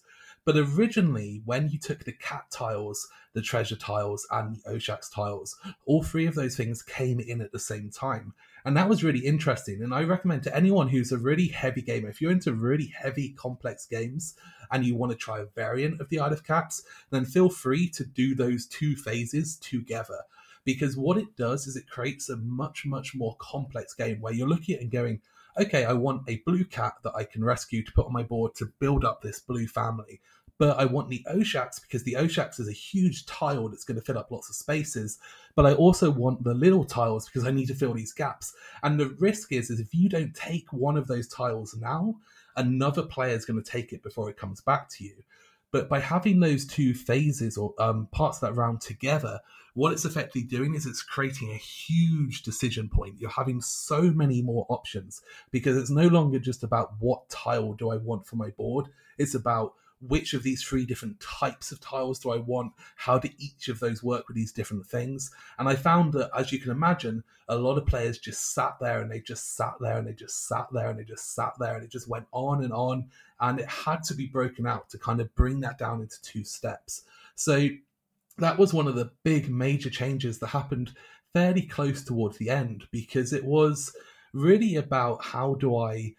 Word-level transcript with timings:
But 0.48 0.56
originally, 0.56 1.42
when 1.44 1.68
you 1.68 1.78
took 1.78 2.04
the 2.04 2.12
cat 2.12 2.46
tiles, 2.50 3.06
the 3.34 3.42
treasure 3.42 3.76
tiles, 3.76 4.26
and 4.30 4.56
the 4.56 4.70
Oshax 4.70 5.12
tiles, 5.14 5.54
all 5.84 6.02
three 6.02 6.24
of 6.24 6.34
those 6.34 6.56
things 6.56 6.80
came 6.80 7.20
in 7.20 7.42
at 7.42 7.52
the 7.52 7.58
same 7.58 7.90
time. 7.90 8.32
And 8.64 8.74
that 8.74 8.88
was 8.88 9.04
really 9.04 9.18
interesting. 9.18 9.82
And 9.82 9.92
I 9.92 10.04
recommend 10.04 10.44
to 10.44 10.56
anyone 10.56 10.88
who's 10.88 11.12
a 11.12 11.18
really 11.18 11.48
heavy 11.48 11.82
gamer, 11.82 12.08
if 12.08 12.22
you're 12.22 12.32
into 12.32 12.54
really 12.54 12.86
heavy, 12.86 13.34
complex 13.34 13.84
games 13.84 14.36
and 14.72 14.86
you 14.86 14.94
want 14.94 15.12
to 15.12 15.18
try 15.18 15.40
a 15.40 15.44
variant 15.44 16.00
of 16.00 16.08
the 16.08 16.18
Isle 16.18 16.32
of 16.32 16.44
Cats, 16.44 16.82
then 17.10 17.26
feel 17.26 17.50
free 17.50 17.86
to 17.90 18.06
do 18.06 18.34
those 18.34 18.64
two 18.64 18.96
phases 18.96 19.56
together 19.56 20.20
because 20.64 20.96
what 20.96 21.18
it 21.18 21.36
does 21.36 21.66
is 21.66 21.76
it 21.76 21.90
creates 21.90 22.30
a 22.30 22.36
much 22.38 22.86
much 22.86 23.14
more 23.14 23.36
complex 23.38 23.92
game 23.94 24.20
where 24.20 24.32
you're 24.32 24.48
looking 24.48 24.74
at 24.74 24.82
and 24.82 24.90
going 24.90 25.20
okay 25.58 25.84
i 25.86 25.92
want 25.94 26.22
a 26.28 26.42
blue 26.44 26.64
cat 26.64 26.92
that 27.02 27.14
i 27.14 27.24
can 27.24 27.42
rescue 27.42 27.82
to 27.82 27.92
put 27.92 28.04
on 28.04 28.12
my 28.12 28.22
board 28.22 28.54
to 28.54 28.66
build 28.78 29.02
up 29.02 29.22
this 29.22 29.40
blue 29.40 29.66
family 29.66 30.20
but 30.58 30.78
I 30.78 30.84
want 30.84 31.08
the 31.08 31.24
Oshax 31.30 31.80
because 31.80 32.02
the 32.02 32.14
Oshax 32.14 32.58
is 32.58 32.68
a 32.68 32.72
huge 32.72 33.26
tile 33.26 33.68
that's 33.68 33.84
going 33.84 33.98
to 33.98 34.04
fill 34.04 34.18
up 34.18 34.30
lots 34.30 34.48
of 34.48 34.56
spaces. 34.56 35.18
But 35.54 35.66
I 35.66 35.74
also 35.74 36.10
want 36.10 36.42
the 36.42 36.54
little 36.54 36.84
tiles 36.84 37.26
because 37.26 37.46
I 37.46 37.52
need 37.52 37.68
to 37.68 37.74
fill 37.74 37.94
these 37.94 38.12
gaps. 38.12 38.54
And 38.82 38.98
the 38.98 39.10
risk 39.20 39.52
is, 39.52 39.70
is 39.70 39.78
if 39.78 39.94
you 39.94 40.08
don't 40.08 40.34
take 40.34 40.72
one 40.72 40.96
of 40.96 41.06
those 41.06 41.28
tiles 41.28 41.76
now, 41.80 42.16
another 42.56 43.02
player 43.02 43.34
is 43.34 43.44
going 43.44 43.62
to 43.62 43.70
take 43.70 43.92
it 43.92 44.02
before 44.02 44.28
it 44.28 44.36
comes 44.36 44.60
back 44.60 44.88
to 44.90 45.04
you. 45.04 45.14
But 45.70 45.88
by 45.88 46.00
having 46.00 46.40
those 46.40 46.66
two 46.66 46.94
phases 46.94 47.56
or 47.56 47.74
um, 47.78 48.08
parts 48.10 48.38
of 48.38 48.48
that 48.48 48.58
round 48.58 48.80
together, 48.80 49.40
what 49.74 49.92
it's 49.92 50.06
effectively 50.06 50.42
doing 50.42 50.74
is 50.74 50.86
it's 50.86 51.02
creating 51.02 51.52
a 51.52 51.56
huge 51.56 52.42
decision 52.42 52.88
point. 52.88 53.20
You're 53.20 53.30
having 53.30 53.60
so 53.60 54.02
many 54.02 54.42
more 54.42 54.66
options 54.70 55.20
because 55.52 55.76
it's 55.76 55.90
no 55.90 56.08
longer 56.08 56.40
just 56.40 56.64
about 56.64 56.94
what 56.98 57.28
tile 57.28 57.74
do 57.74 57.90
I 57.90 57.96
want 57.96 58.26
for 58.26 58.36
my 58.36 58.50
board. 58.50 58.86
It's 59.18 59.34
about 59.34 59.74
which 60.00 60.34
of 60.34 60.42
these 60.42 60.62
three 60.62 60.86
different 60.86 61.18
types 61.20 61.72
of 61.72 61.80
tiles 61.80 62.18
do 62.18 62.30
I 62.30 62.36
want? 62.36 62.72
How 62.96 63.18
do 63.18 63.28
each 63.38 63.68
of 63.68 63.80
those 63.80 64.02
work 64.02 64.28
with 64.28 64.36
these 64.36 64.52
different 64.52 64.86
things? 64.86 65.30
And 65.58 65.68
I 65.68 65.74
found 65.74 66.12
that, 66.14 66.30
as 66.36 66.52
you 66.52 66.58
can 66.58 66.70
imagine, 66.70 67.24
a 67.48 67.56
lot 67.56 67.78
of 67.78 67.86
players 67.86 68.18
just 68.18 68.54
sat 68.54 68.76
there 68.80 69.00
and 69.00 69.10
they 69.10 69.20
just 69.20 69.56
sat 69.56 69.74
there 69.80 69.98
and 69.98 70.06
they 70.06 70.12
just 70.12 70.46
sat 70.46 70.66
there 70.70 70.88
and 70.88 70.98
they 70.98 71.04
just 71.04 71.34
sat 71.34 71.52
there 71.58 71.74
and 71.74 71.84
it 71.84 71.90
just 71.90 72.08
went 72.08 72.26
on 72.32 72.62
and 72.62 72.72
on. 72.72 73.06
And 73.40 73.58
it 73.58 73.68
had 73.68 74.02
to 74.04 74.14
be 74.14 74.26
broken 74.26 74.66
out 74.66 74.88
to 74.90 74.98
kind 74.98 75.20
of 75.20 75.34
bring 75.34 75.60
that 75.60 75.78
down 75.78 76.00
into 76.00 76.20
two 76.22 76.44
steps. 76.44 77.02
So 77.34 77.68
that 78.38 78.58
was 78.58 78.72
one 78.72 78.86
of 78.86 78.94
the 78.94 79.10
big 79.24 79.50
major 79.50 79.90
changes 79.90 80.38
that 80.38 80.48
happened 80.48 80.92
fairly 81.32 81.62
close 81.62 82.02
towards 82.02 82.38
the 82.38 82.50
end 82.50 82.84
because 82.90 83.32
it 83.32 83.44
was 83.44 83.94
really 84.32 84.76
about 84.76 85.24
how 85.24 85.54
do 85.54 85.76
I 85.76 86.14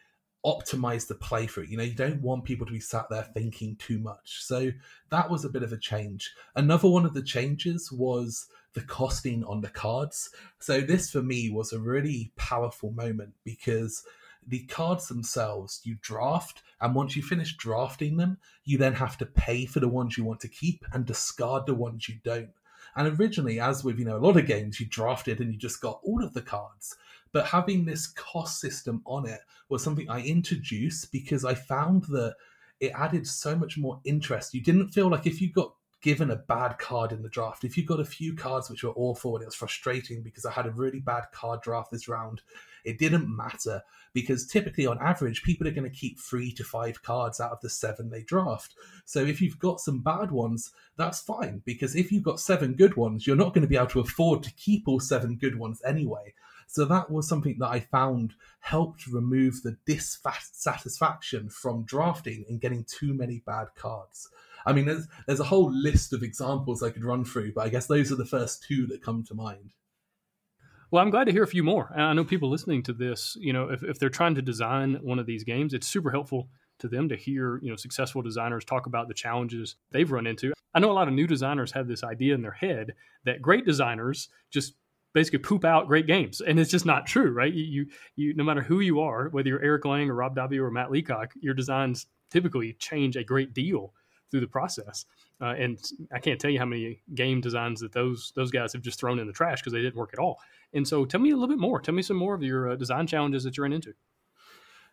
optimize 0.46 1.08
the 1.08 1.16
playthrough. 1.16 1.70
You 1.70 1.78
know, 1.78 1.84
you 1.84 1.94
don't 1.94 2.22
want 2.22 2.46
people 2.46 2.66
to 2.66 2.72
be 2.72 2.80
sat 2.80 3.10
there 3.10 3.24
thinking 3.34 3.76
too 3.76 4.00
much. 4.00 4.44
So 4.44 4.72
that 5.10 5.30
was 5.30 5.44
a 5.44 5.50
bit 5.50 5.64
of 5.64 5.74
a 5.74 5.78
change. 5.78 6.34
Another 6.56 6.88
one 6.88 7.06
of 7.06 7.14
the 7.14 7.24
changes 7.24 7.92
was 7.92 8.48
the 8.74 8.82
costing 8.82 9.44
on 9.44 9.62
the 9.62 9.70
cards. 9.70 10.30
So 10.60 10.82
this 10.82 11.12
for 11.12 11.22
me 11.22 11.50
was 11.50 11.74
a 11.74 11.80
really 11.80 12.32
powerful 12.38 12.92
moment 12.92 13.34
because 13.44 14.04
the 14.48 14.64
cards 14.66 15.08
themselves 15.08 15.82
you 15.84 15.98
draft 16.02 16.64
and 16.82 16.96
once 16.96 17.16
you 17.16 17.22
finish 17.22 17.58
drafting 17.58 18.16
them 18.16 18.38
you 18.64 18.78
then 18.78 18.94
have 18.94 19.18
to 19.18 19.26
pay 19.26 19.66
for 19.66 19.82
the 19.82 19.88
ones 19.88 20.18
you 20.18 20.24
want 20.24 20.40
to 20.40 20.48
keep 20.48 20.86
and 20.94 21.06
discard 21.06 21.66
the 21.66 21.74
ones 21.74 22.08
you 22.08 22.16
don't 22.24 22.50
and 22.96 23.20
originally 23.20 23.60
as 23.60 23.84
with 23.84 24.00
you 24.00 24.06
know 24.06 24.18
a 24.18 24.26
lot 24.26 24.38
of 24.38 24.48
games 24.48 24.80
you 24.80 24.86
drafted 24.86 25.40
and 25.40 25.52
you 25.52 25.60
just 25.60 25.82
got 25.82 26.00
all 26.04 26.24
of 26.24 26.34
the 26.34 26.42
cards 26.42 26.96
but 27.32 27.46
having 27.46 27.86
this 27.86 28.08
cost 28.08 28.60
system 28.60 29.02
on 29.06 29.28
it 29.28 29.42
was 29.70 29.84
something 29.84 30.10
I 30.10 30.22
introduced 30.22 31.12
because 31.12 31.46
I 31.46 31.54
found 31.54 32.04
that 32.06 32.36
it 32.80 32.92
added 32.96 33.28
so 33.28 33.56
much 33.56 33.78
more 33.78 34.00
interest. 34.06 34.54
You 34.54 34.62
didn't 34.62 34.90
feel 34.90 35.10
like 35.10 35.28
if 35.28 35.42
you 35.42 35.52
got 35.52 35.74
given 36.02 36.32
a 36.32 36.36
bad 36.36 36.78
card 36.80 37.12
in 37.12 37.22
the 37.22 37.30
draft, 37.30 37.64
if 37.64 37.78
you 37.78 37.86
got 37.86 38.00
a 38.00 38.06
few 38.06 38.34
cards 38.34 38.70
which 38.70 38.84
were 38.84 38.94
awful 38.96 39.36
and 39.36 39.44
it 39.44 39.48
was 39.48 39.56
frustrating 39.56 40.24
because 40.24 40.46
I 40.46 40.52
had 40.52 40.66
a 40.66 40.72
really 40.72 41.02
bad 41.02 41.26
card 41.34 41.62
draft 41.62 41.92
this 41.92 42.08
round, 42.08 42.42
it 42.86 42.98
didn't 42.98 43.36
matter 43.36 43.84
because 44.14 44.48
typically 44.48 44.86
on 44.86 44.98
average 45.00 45.44
people 45.44 45.68
are 45.68 45.72
going 45.72 45.90
to 45.90 45.96
keep 45.96 46.20
three 46.20 46.52
to 46.54 46.64
five 46.64 47.02
cards 47.04 47.40
out 47.40 47.52
of 47.52 47.62
the 47.62 47.70
seven 47.70 48.10
they 48.10 48.24
draft 48.24 48.76
so 49.06 49.24
if 49.24 49.42
you've 49.42 49.60
got 49.60 49.80
some 49.80 50.00
bad 50.00 50.32
ones 50.32 50.72
that's 50.98 51.22
fine 51.22 51.62
because 51.66 51.96
if 51.96 52.12
you've 52.12 52.24
got 52.24 52.40
seven 52.40 52.74
good 52.74 52.96
ones 52.96 53.28
you're 53.28 53.36
not 53.36 53.54
going 53.54 53.62
to 53.62 53.68
be 53.68 53.76
able 53.76 53.88
to 53.88 54.00
afford 54.00 54.44
to 54.44 54.54
keep 54.54 54.88
all 54.88 55.00
seven 55.00 55.36
good 55.36 55.58
ones 55.58 55.82
anyway 55.86 56.34
so 56.72 56.86
that 56.86 57.10
was 57.10 57.28
something 57.28 57.58
that 57.58 57.70
I 57.70 57.80
found 57.80 58.36
helped 58.60 59.08
remove 59.08 59.64
the 59.64 59.78
dissatisfaction 59.88 61.50
from 61.50 61.84
drafting 61.84 62.46
and 62.48 62.62
getting 62.62 62.84
too 62.84 63.16
many 63.16 63.42
bad 63.44 63.70
cards. 63.76 64.30
I 64.68 64.74
mean, 64.74 64.86
there's 64.86 65.08
there's 65.26 65.40
a 65.40 65.46
whole 65.46 65.72
list 65.72 66.14
of 66.14 66.22
examples 66.22 66.84
I 66.84 66.92
could 66.92 67.04
run 67.04 67.26
through, 67.26 67.54
but 67.54 67.66
I 67.66 67.70
guess 67.70 67.88
those 67.88 68.12
are 68.12 68.18
the 68.18 68.24
first 68.24 68.64
two 68.68 68.86
that 68.88 69.02
come 69.02 69.24
to 69.24 69.34
mind. 69.34 69.72
Well, 70.92 71.02
I'm 71.02 71.10
glad 71.10 71.24
to 71.24 71.32
hear 71.32 71.42
a 71.42 71.48
few 71.48 71.64
more. 71.64 71.92
I 71.96 72.14
know 72.14 72.24
people 72.24 72.52
listening 72.52 72.84
to 72.84 72.94
this, 72.94 73.36
you 73.40 73.52
know, 73.52 73.70
if, 73.72 73.82
if 73.82 73.98
they're 73.98 74.10
trying 74.10 74.36
to 74.36 74.42
design 74.44 75.00
one 75.02 75.18
of 75.18 75.26
these 75.26 75.44
games, 75.44 75.74
it's 75.74 75.88
super 75.88 76.12
helpful 76.12 76.50
to 76.80 76.88
them 76.88 77.10
to 77.10 77.16
hear, 77.16 77.60
you 77.64 77.72
know, 77.72 77.78
successful 77.78 78.22
designers 78.22 78.64
talk 78.64 78.86
about 78.86 79.08
the 79.08 79.14
challenges 79.16 79.76
they've 79.90 80.12
run 80.12 80.28
into. 80.28 80.54
I 80.76 80.80
know 80.80 80.92
a 80.92 80.94
lot 80.94 81.08
of 81.08 81.16
new 81.16 81.26
designers 81.26 81.72
have 81.72 81.88
this 81.88 82.04
idea 82.04 82.36
in 82.36 82.44
their 82.44 82.52
head 82.52 82.94
that 83.26 83.42
great 83.42 83.66
designers 83.66 84.30
just 84.52 84.76
basically 85.14 85.40
poop 85.40 85.66
out 85.66 85.88
great 85.88 86.08
games, 86.08 86.42
and 86.42 86.60
it's 86.60 86.72
just 86.72 86.86
not 86.86 87.06
true, 87.06 87.32
right? 87.32 87.54
You, 87.54 87.64
you, 87.64 87.86
you 88.16 88.34
no 88.34 88.44
matter 88.44 88.62
who 88.62 88.80
you 88.80 89.00
are, 89.00 89.30
whether 89.30 89.50
you're 89.50 89.62
Eric 89.62 89.86
Lang 89.86 90.10
or 90.10 90.16
Rob 90.16 90.36
Daviau 90.36 90.62
or 90.62 90.72
Matt 90.72 90.92
Leacock, 90.92 91.34
your 91.42 91.54
designs 91.54 92.08
typically 92.30 92.74
change 92.74 93.16
a 93.16 93.24
great 93.24 93.54
deal 93.54 93.94
through 94.30 94.42
the 94.42 94.48
process. 94.48 95.06
Uh, 95.42 95.56
and 95.58 95.80
I 96.14 96.20
can't 96.20 96.40
tell 96.40 96.52
you 96.52 96.60
how 96.60 96.66
many 96.66 97.02
game 97.16 97.42
designs 97.42 97.80
that 97.80 97.94
those 97.94 98.34
those 98.36 98.52
guys 98.52 98.74
have 98.74 98.82
just 98.82 99.00
thrown 99.00 99.20
in 99.20 99.28
the 99.28 99.34
trash 99.34 99.62
because 99.62 99.74
they 99.74 99.82
didn't 99.82 99.96
work 99.96 100.12
at 100.14 100.20
all. 100.20 100.40
And 100.74 100.88
so, 100.88 101.06
tell 101.06 101.20
me 101.20 101.32
a 101.32 101.34
little 101.34 101.48
bit 101.48 101.60
more. 101.60 101.80
Tell 101.80 101.96
me 101.96 102.02
some 102.02 102.18
more 102.18 102.36
of 102.36 102.44
your 102.44 102.72
uh, 102.72 102.76
design 102.76 103.08
challenges 103.08 103.44
that 103.44 103.58
you're 103.58 103.66
into. 103.66 103.94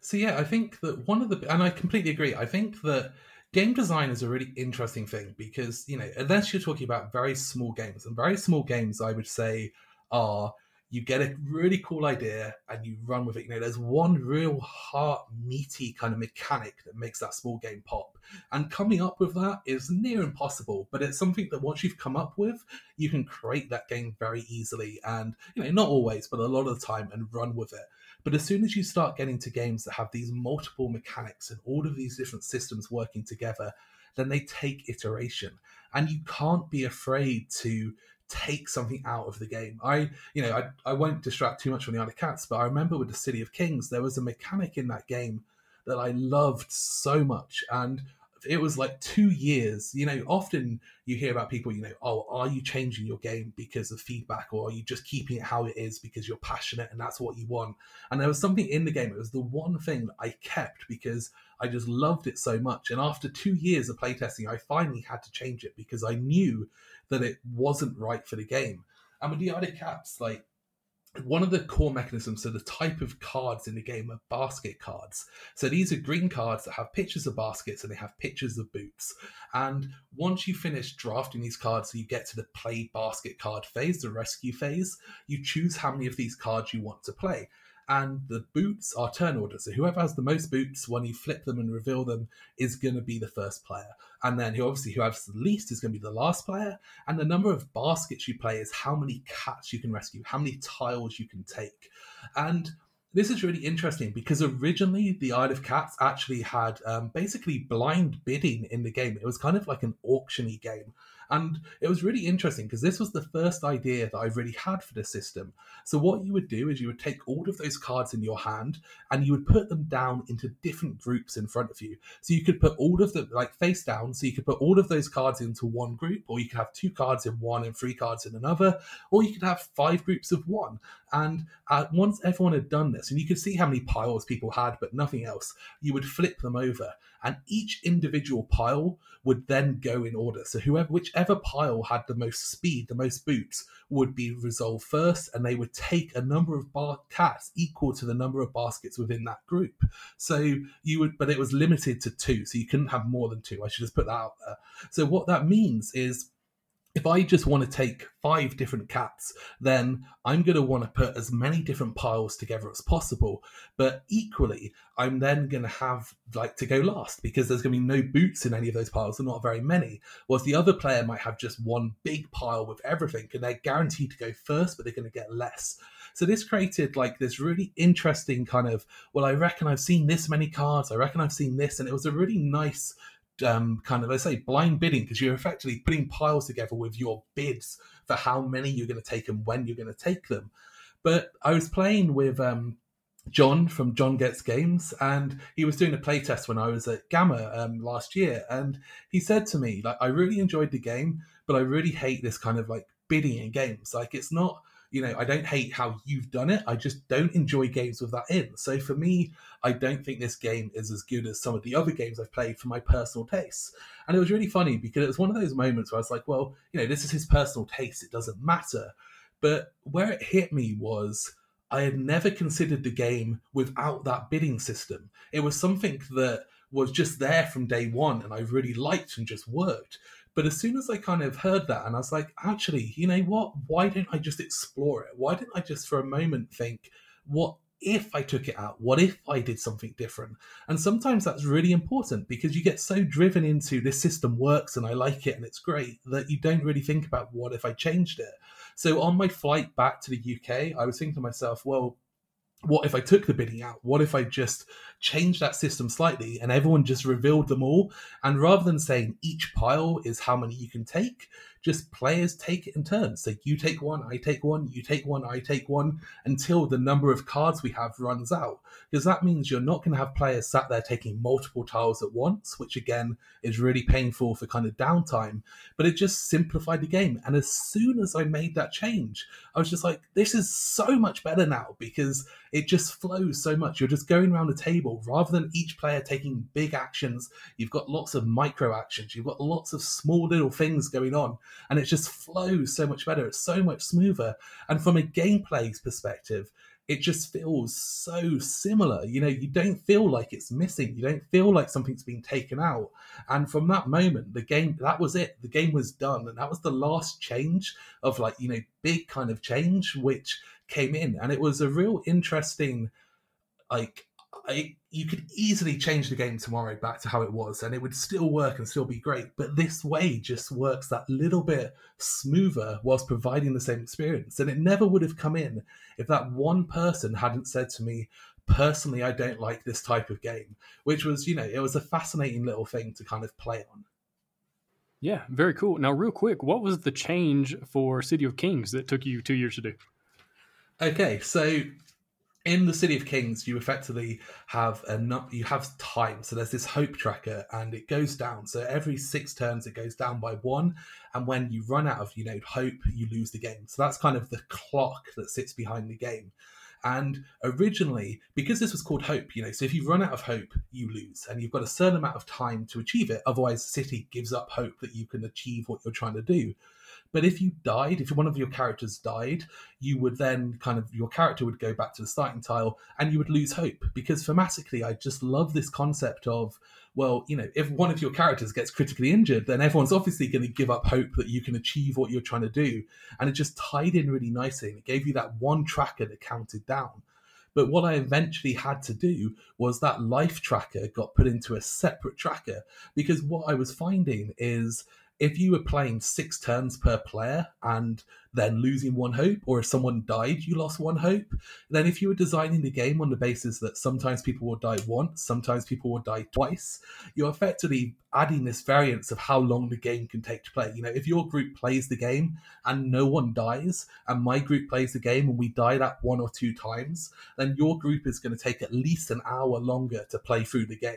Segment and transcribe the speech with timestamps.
[0.00, 2.34] So yeah, I think that one of the and I completely agree.
[2.34, 3.12] I think that
[3.52, 7.34] game design is a really interesting thing because you know unless you're talking about very
[7.34, 9.72] small games and very small games, I would say
[10.10, 10.52] are
[10.90, 13.44] you get a really cool idea and you run with it.
[13.44, 17.82] You know, there's one real heart meaty kind of mechanic that makes that small game
[17.84, 18.16] pop.
[18.52, 22.16] And coming up with that is near impossible, but it's something that once you've come
[22.16, 22.64] up with,
[22.96, 25.00] you can create that game very easily.
[25.04, 27.86] And, you know, not always, but a lot of the time and run with it.
[28.22, 31.58] But as soon as you start getting to games that have these multiple mechanics and
[31.64, 33.72] all of these different systems working together,
[34.14, 35.58] then they take iteration.
[35.92, 37.92] And you can't be afraid to
[38.28, 39.80] take something out of the game.
[39.82, 42.56] I, you know, I, I won't distract too much from the Isle of Cats, but
[42.56, 45.44] I remember with the City of Kings, there was a mechanic in that game
[45.86, 47.64] that I loved so much.
[47.70, 48.02] And
[48.48, 49.94] it was like two years.
[49.94, 53.52] You know, often you hear about people, you know, oh, are you changing your game
[53.56, 56.88] because of feedback, or are you just keeping it how it is because you're passionate
[56.90, 57.76] and that's what you want?
[58.10, 59.10] And there was something in the game.
[59.10, 61.30] It was the one thing I kept because
[61.60, 62.90] I just loved it so much.
[62.90, 66.68] And after two years of playtesting, I finally had to change it because I knew
[67.08, 68.84] that it wasn't right for the game.
[69.20, 70.44] And with the Isle of Cats, like
[71.24, 74.78] one of the core mechanisms, so the type of cards in the game are basket
[74.78, 75.24] cards.
[75.54, 78.72] So these are green cards that have pictures of baskets and they have pictures of
[78.72, 79.14] boots.
[79.54, 83.64] And once you finish drafting these cards, so you get to the play basket card
[83.64, 84.96] phase, the rescue phase,
[85.26, 87.48] you choose how many of these cards you want to play
[87.88, 89.58] and the boots are turn order.
[89.58, 92.28] So whoever has the most boots when you flip them and reveal them
[92.58, 93.90] is going to be the first player.
[94.22, 96.78] And then obviously who has the least is going to be the last player.
[97.06, 100.38] And the number of baskets you play is how many cats you can rescue, how
[100.38, 101.90] many tiles you can take.
[102.34, 102.70] And
[103.14, 108.22] this is really interesting because originally the Isle of Cats actually had um, basically blind
[108.24, 109.16] bidding in the game.
[109.16, 110.92] It was kind of like an auctiony game
[111.30, 114.82] and it was really interesting because this was the first idea that I really had
[114.82, 115.52] for the system.
[115.84, 118.38] So, what you would do is you would take all of those cards in your
[118.38, 118.78] hand
[119.10, 121.96] and you would put them down into different groups in front of you.
[122.20, 124.14] So, you could put all of them like face down.
[124.14, 126.72] So, you could put all of those cards into one group, or you could have
[126.72, 128.78] two cards in one and three cards in another,
[129.10, 130.78] or you could have five groups of one.
[131.12, 134.50] And uh, once everyone had done this, and you could see how many piles people
[134.50, 136.92] had, but nothing else, you would flip them over
[137.22, 140.44] and each individual pile would then go in order.
[140.44, 145.30] So whoever, whichever pile had the most speed, the most boots, would be resolved first,
[145.34, 148.98] and they would take a number of bar- cats equal to the number of baskets
[148.98, 149.74] within that group.
[150.16, 153.42] So you would, but it was limited to two, so you couldn't have more than
[153.42, 153.64] two.
[153.64, 154.56] I should just put that out there.
[154.90, 156.30] So what that means is
[156.96, 160.88] if I just want to take five different cats, then I'm going to want to
[160.88, 163.44] put as many different piles together as possible.
[163.76, 167.80] But equally, I'm then going to have like to go last because there's going to
[167.80, 170.00] be no boots in any of those piles, or not very many.
[170.26, 174.12] Whereas the other player might have just one big pile with everything, and they're guaranteed
[174.12, 175.76] to go first, but they're going to get less.
[176.14, 180.30] So this created like this really interesting kind of well, I reckon I've seen this
[180.30, 182.94] many cards, I reckon I've seen this, and it was a really nice
[183.42, 187.22] um, kind of, let's say, blind bidding because you're effectively putting piles together with your
[187.34, 190.50] bids for how many you're going to take and when you're going to take them.
[191.02, 192.78] But I was playing with um,
[193.30, 197.08] John from John Gets Games, and he was doing a playtest when I was at
[197.10, 198.78] GAMA um, last year, and
[199.08, 202.38] he said to me, like, I really enjoyed the game, but I really hate this
[202.38, 203.94] kind of like bidding in games.
[203.94, 204.62] Like, it's not
[204.96, 206.62] you know, I don't hate how you've done it.
[206.66, 208.56] I just don't enjoy games with that in.
[208.56, 211.74] So for me, I don't think this game is as good as some of the
[211.74, 213.74] other games I've played for my personal tastes.
[214.08, 216.10] And it was really funny because it was one of those moments where I was
[216.10, 218.02] like, well, you know, this is his personal taste.
[218.02, 218.92] It doesn't matter.
[219.42, 221.34] But where it hit me was
[221.70, 225.10] I had never considered the game without that bidding system.
[225.30, 229.26] It was something that was just there from day one and I really liked and
[229.26, 229.98] just worked.
[230.36, 233.06] But as soon as I kind of heard that, and I was like, actually, you
[233.06, 233.54] know what?
[233.66, 235.12] Why don't I just explore it?
[235.16, 236.90] Why don't I just for a moment think,
[237.26, 238.78] what if I took it out?
[238.78, 240.36] What if I did something different?
[240.68, 244.86] And sometimes that's really important because you get so driven into this system works and
[244.86, 247.72] I like it and it's great that you don't really think about what if I
[247.72, 248.34] changed it.
[248.74, 251.96] So on my flight back to the UK, I was thinking to myself, well,
[252.66, 253.78] what if I took the bidding out?
[253.82, 254.66] What if I just
[255.00, 257.92] changed that system slightly and everyone just revealed them all?
[258.22, 261.28] And rather than saying each pile is how many you can take,
[261.66, 263.20] just players take it in turns.
[263.20, 266.78] So you take one, I take one, you take one, I take one, until the
[266.78, 268.60] number of cards we have runs out.
[268.88, 272.12] Because that means you're not going to have players sat there taking multiple tiles at
[272.12, 275.42] once, which again is really painful for kind of downtime.
[275.76, 277.20] But it just simplified the game.
[277.26, 280.96] And as soon as I made that change, I was just like, this is so
[280.96, 283.80] much better now because it just flows so much.
[283.80, 287.28] You're just going around the table rather than each player taking big actions.
[287.56, 289.16] You've got lots of micro actions.
[289.16, 291.38] You've got lots of small little things going on
[291.70, 293.26] and it just flows so much better.
[293.26, 294.36] It's so much smoother.
[294.68, 296.50] And from a gameplay perspective,
[296.88, 299.04] it just feels so similar.
[299.04, 300.94] You know, you don't feel like it's missing.
[300.94, 302.90] You don't feel like something's been taken out.
[303.28, 305.36] And from that moment, the game, that was it.
[305.42, 306.28] The game was done.
[306.28, 310.40] And that was the last change of like, you know, big kind of change which
[310.68, 311.18] came in.
[311.20, 312.90] And it was a real interesting,
[313.68, 314.06] like,
[314.48, 317.82] I, you could easily change the game tomorrow back to how it was and it
[317.82, 319.26] would still work and still be great.
[319.36, 324.40] But this way just works that little bit smoother whilst providing the same experience.
[324.40, 325.62] And it never would have come in
[325.98, 328.08] if that one person hadn't said to me,
[328.46, 331.80] personally, I don't like this type of game, which was, you know, it was a
[331.80, 333.84] fascinating little thing to kind of play on.
[335.00, 335.78] Yeah, very cool.
[335.78, 339.34] Now, real quick, what was the change for City of Kings that took you two
[339.34, 339.74] years to do?
[340.80, 341.62] Okay, so
[342.46, 344.98] in the City of Kings, you effectively have a
[345.30, 346.22] you have time.
[346.22, 348.46] So there's this hope tracker, and it goes down.
[348.46, 350.74] So every six turns, it goes down by one.
[351.14, 353.66] And when you run out of you know hope, you lose the game.
[353.66, 356.32] So that's kind of the clock that sits behind the game.
[356.84, 360.20] And originally, because this was called hope, you know, so if you run out of
[360.20, 363.22] hope, you lose, and you've got a certain amount of time to achieve it.
[363.26, 366.54] Otherwise, the city gives up hope that you can achieve what you're trying to do.
[367.16, 369.44] But if you died, if one of your characters died,
[369.80, 373.10] you would then kind of your character would go back to the starting tile and
[373.10, 373.86] you would lose hope.
[373.94, 376.58] Because thematically, I just love this concept of
[376.94, 380.42] well, you know, if one of your characters gets critically injured, then everyone's obviously going
[380.42, 382.82] to give up hope that you can achieve what you're trying to do.
[383.18, 384.68] And it just tied in really nicely.
[384.68, 387.00] And it gave you that one tracker that counted down.
[387.54, 391.62] But what I eventually had to do was that life tracker got put into a
[391.62, 392.60] separate tracker
[392.94, 394.84] because what I was finding is
[395.18, 398.04] if you were playing six turns per player and
[398.34, 401.24] then losing one hope, or if someone died, you lost one hope,
[401.70, 404.76] then if you were designing the game on the basis that sometimes people will die
[404.86, 406.80] once, sometimes people will die twice,
[407.14, 410.70] you're effectively adding this variance of how long the game can take to play.
[410.74, 412.36] You know, if your group plays the game
[412.66, 416.20] and no one dies, and my group plays the game and we die that one
[416.20, 420.04] or two times, then your group is going to take at least an hour longer
[420.10, 420.96] to play through the game.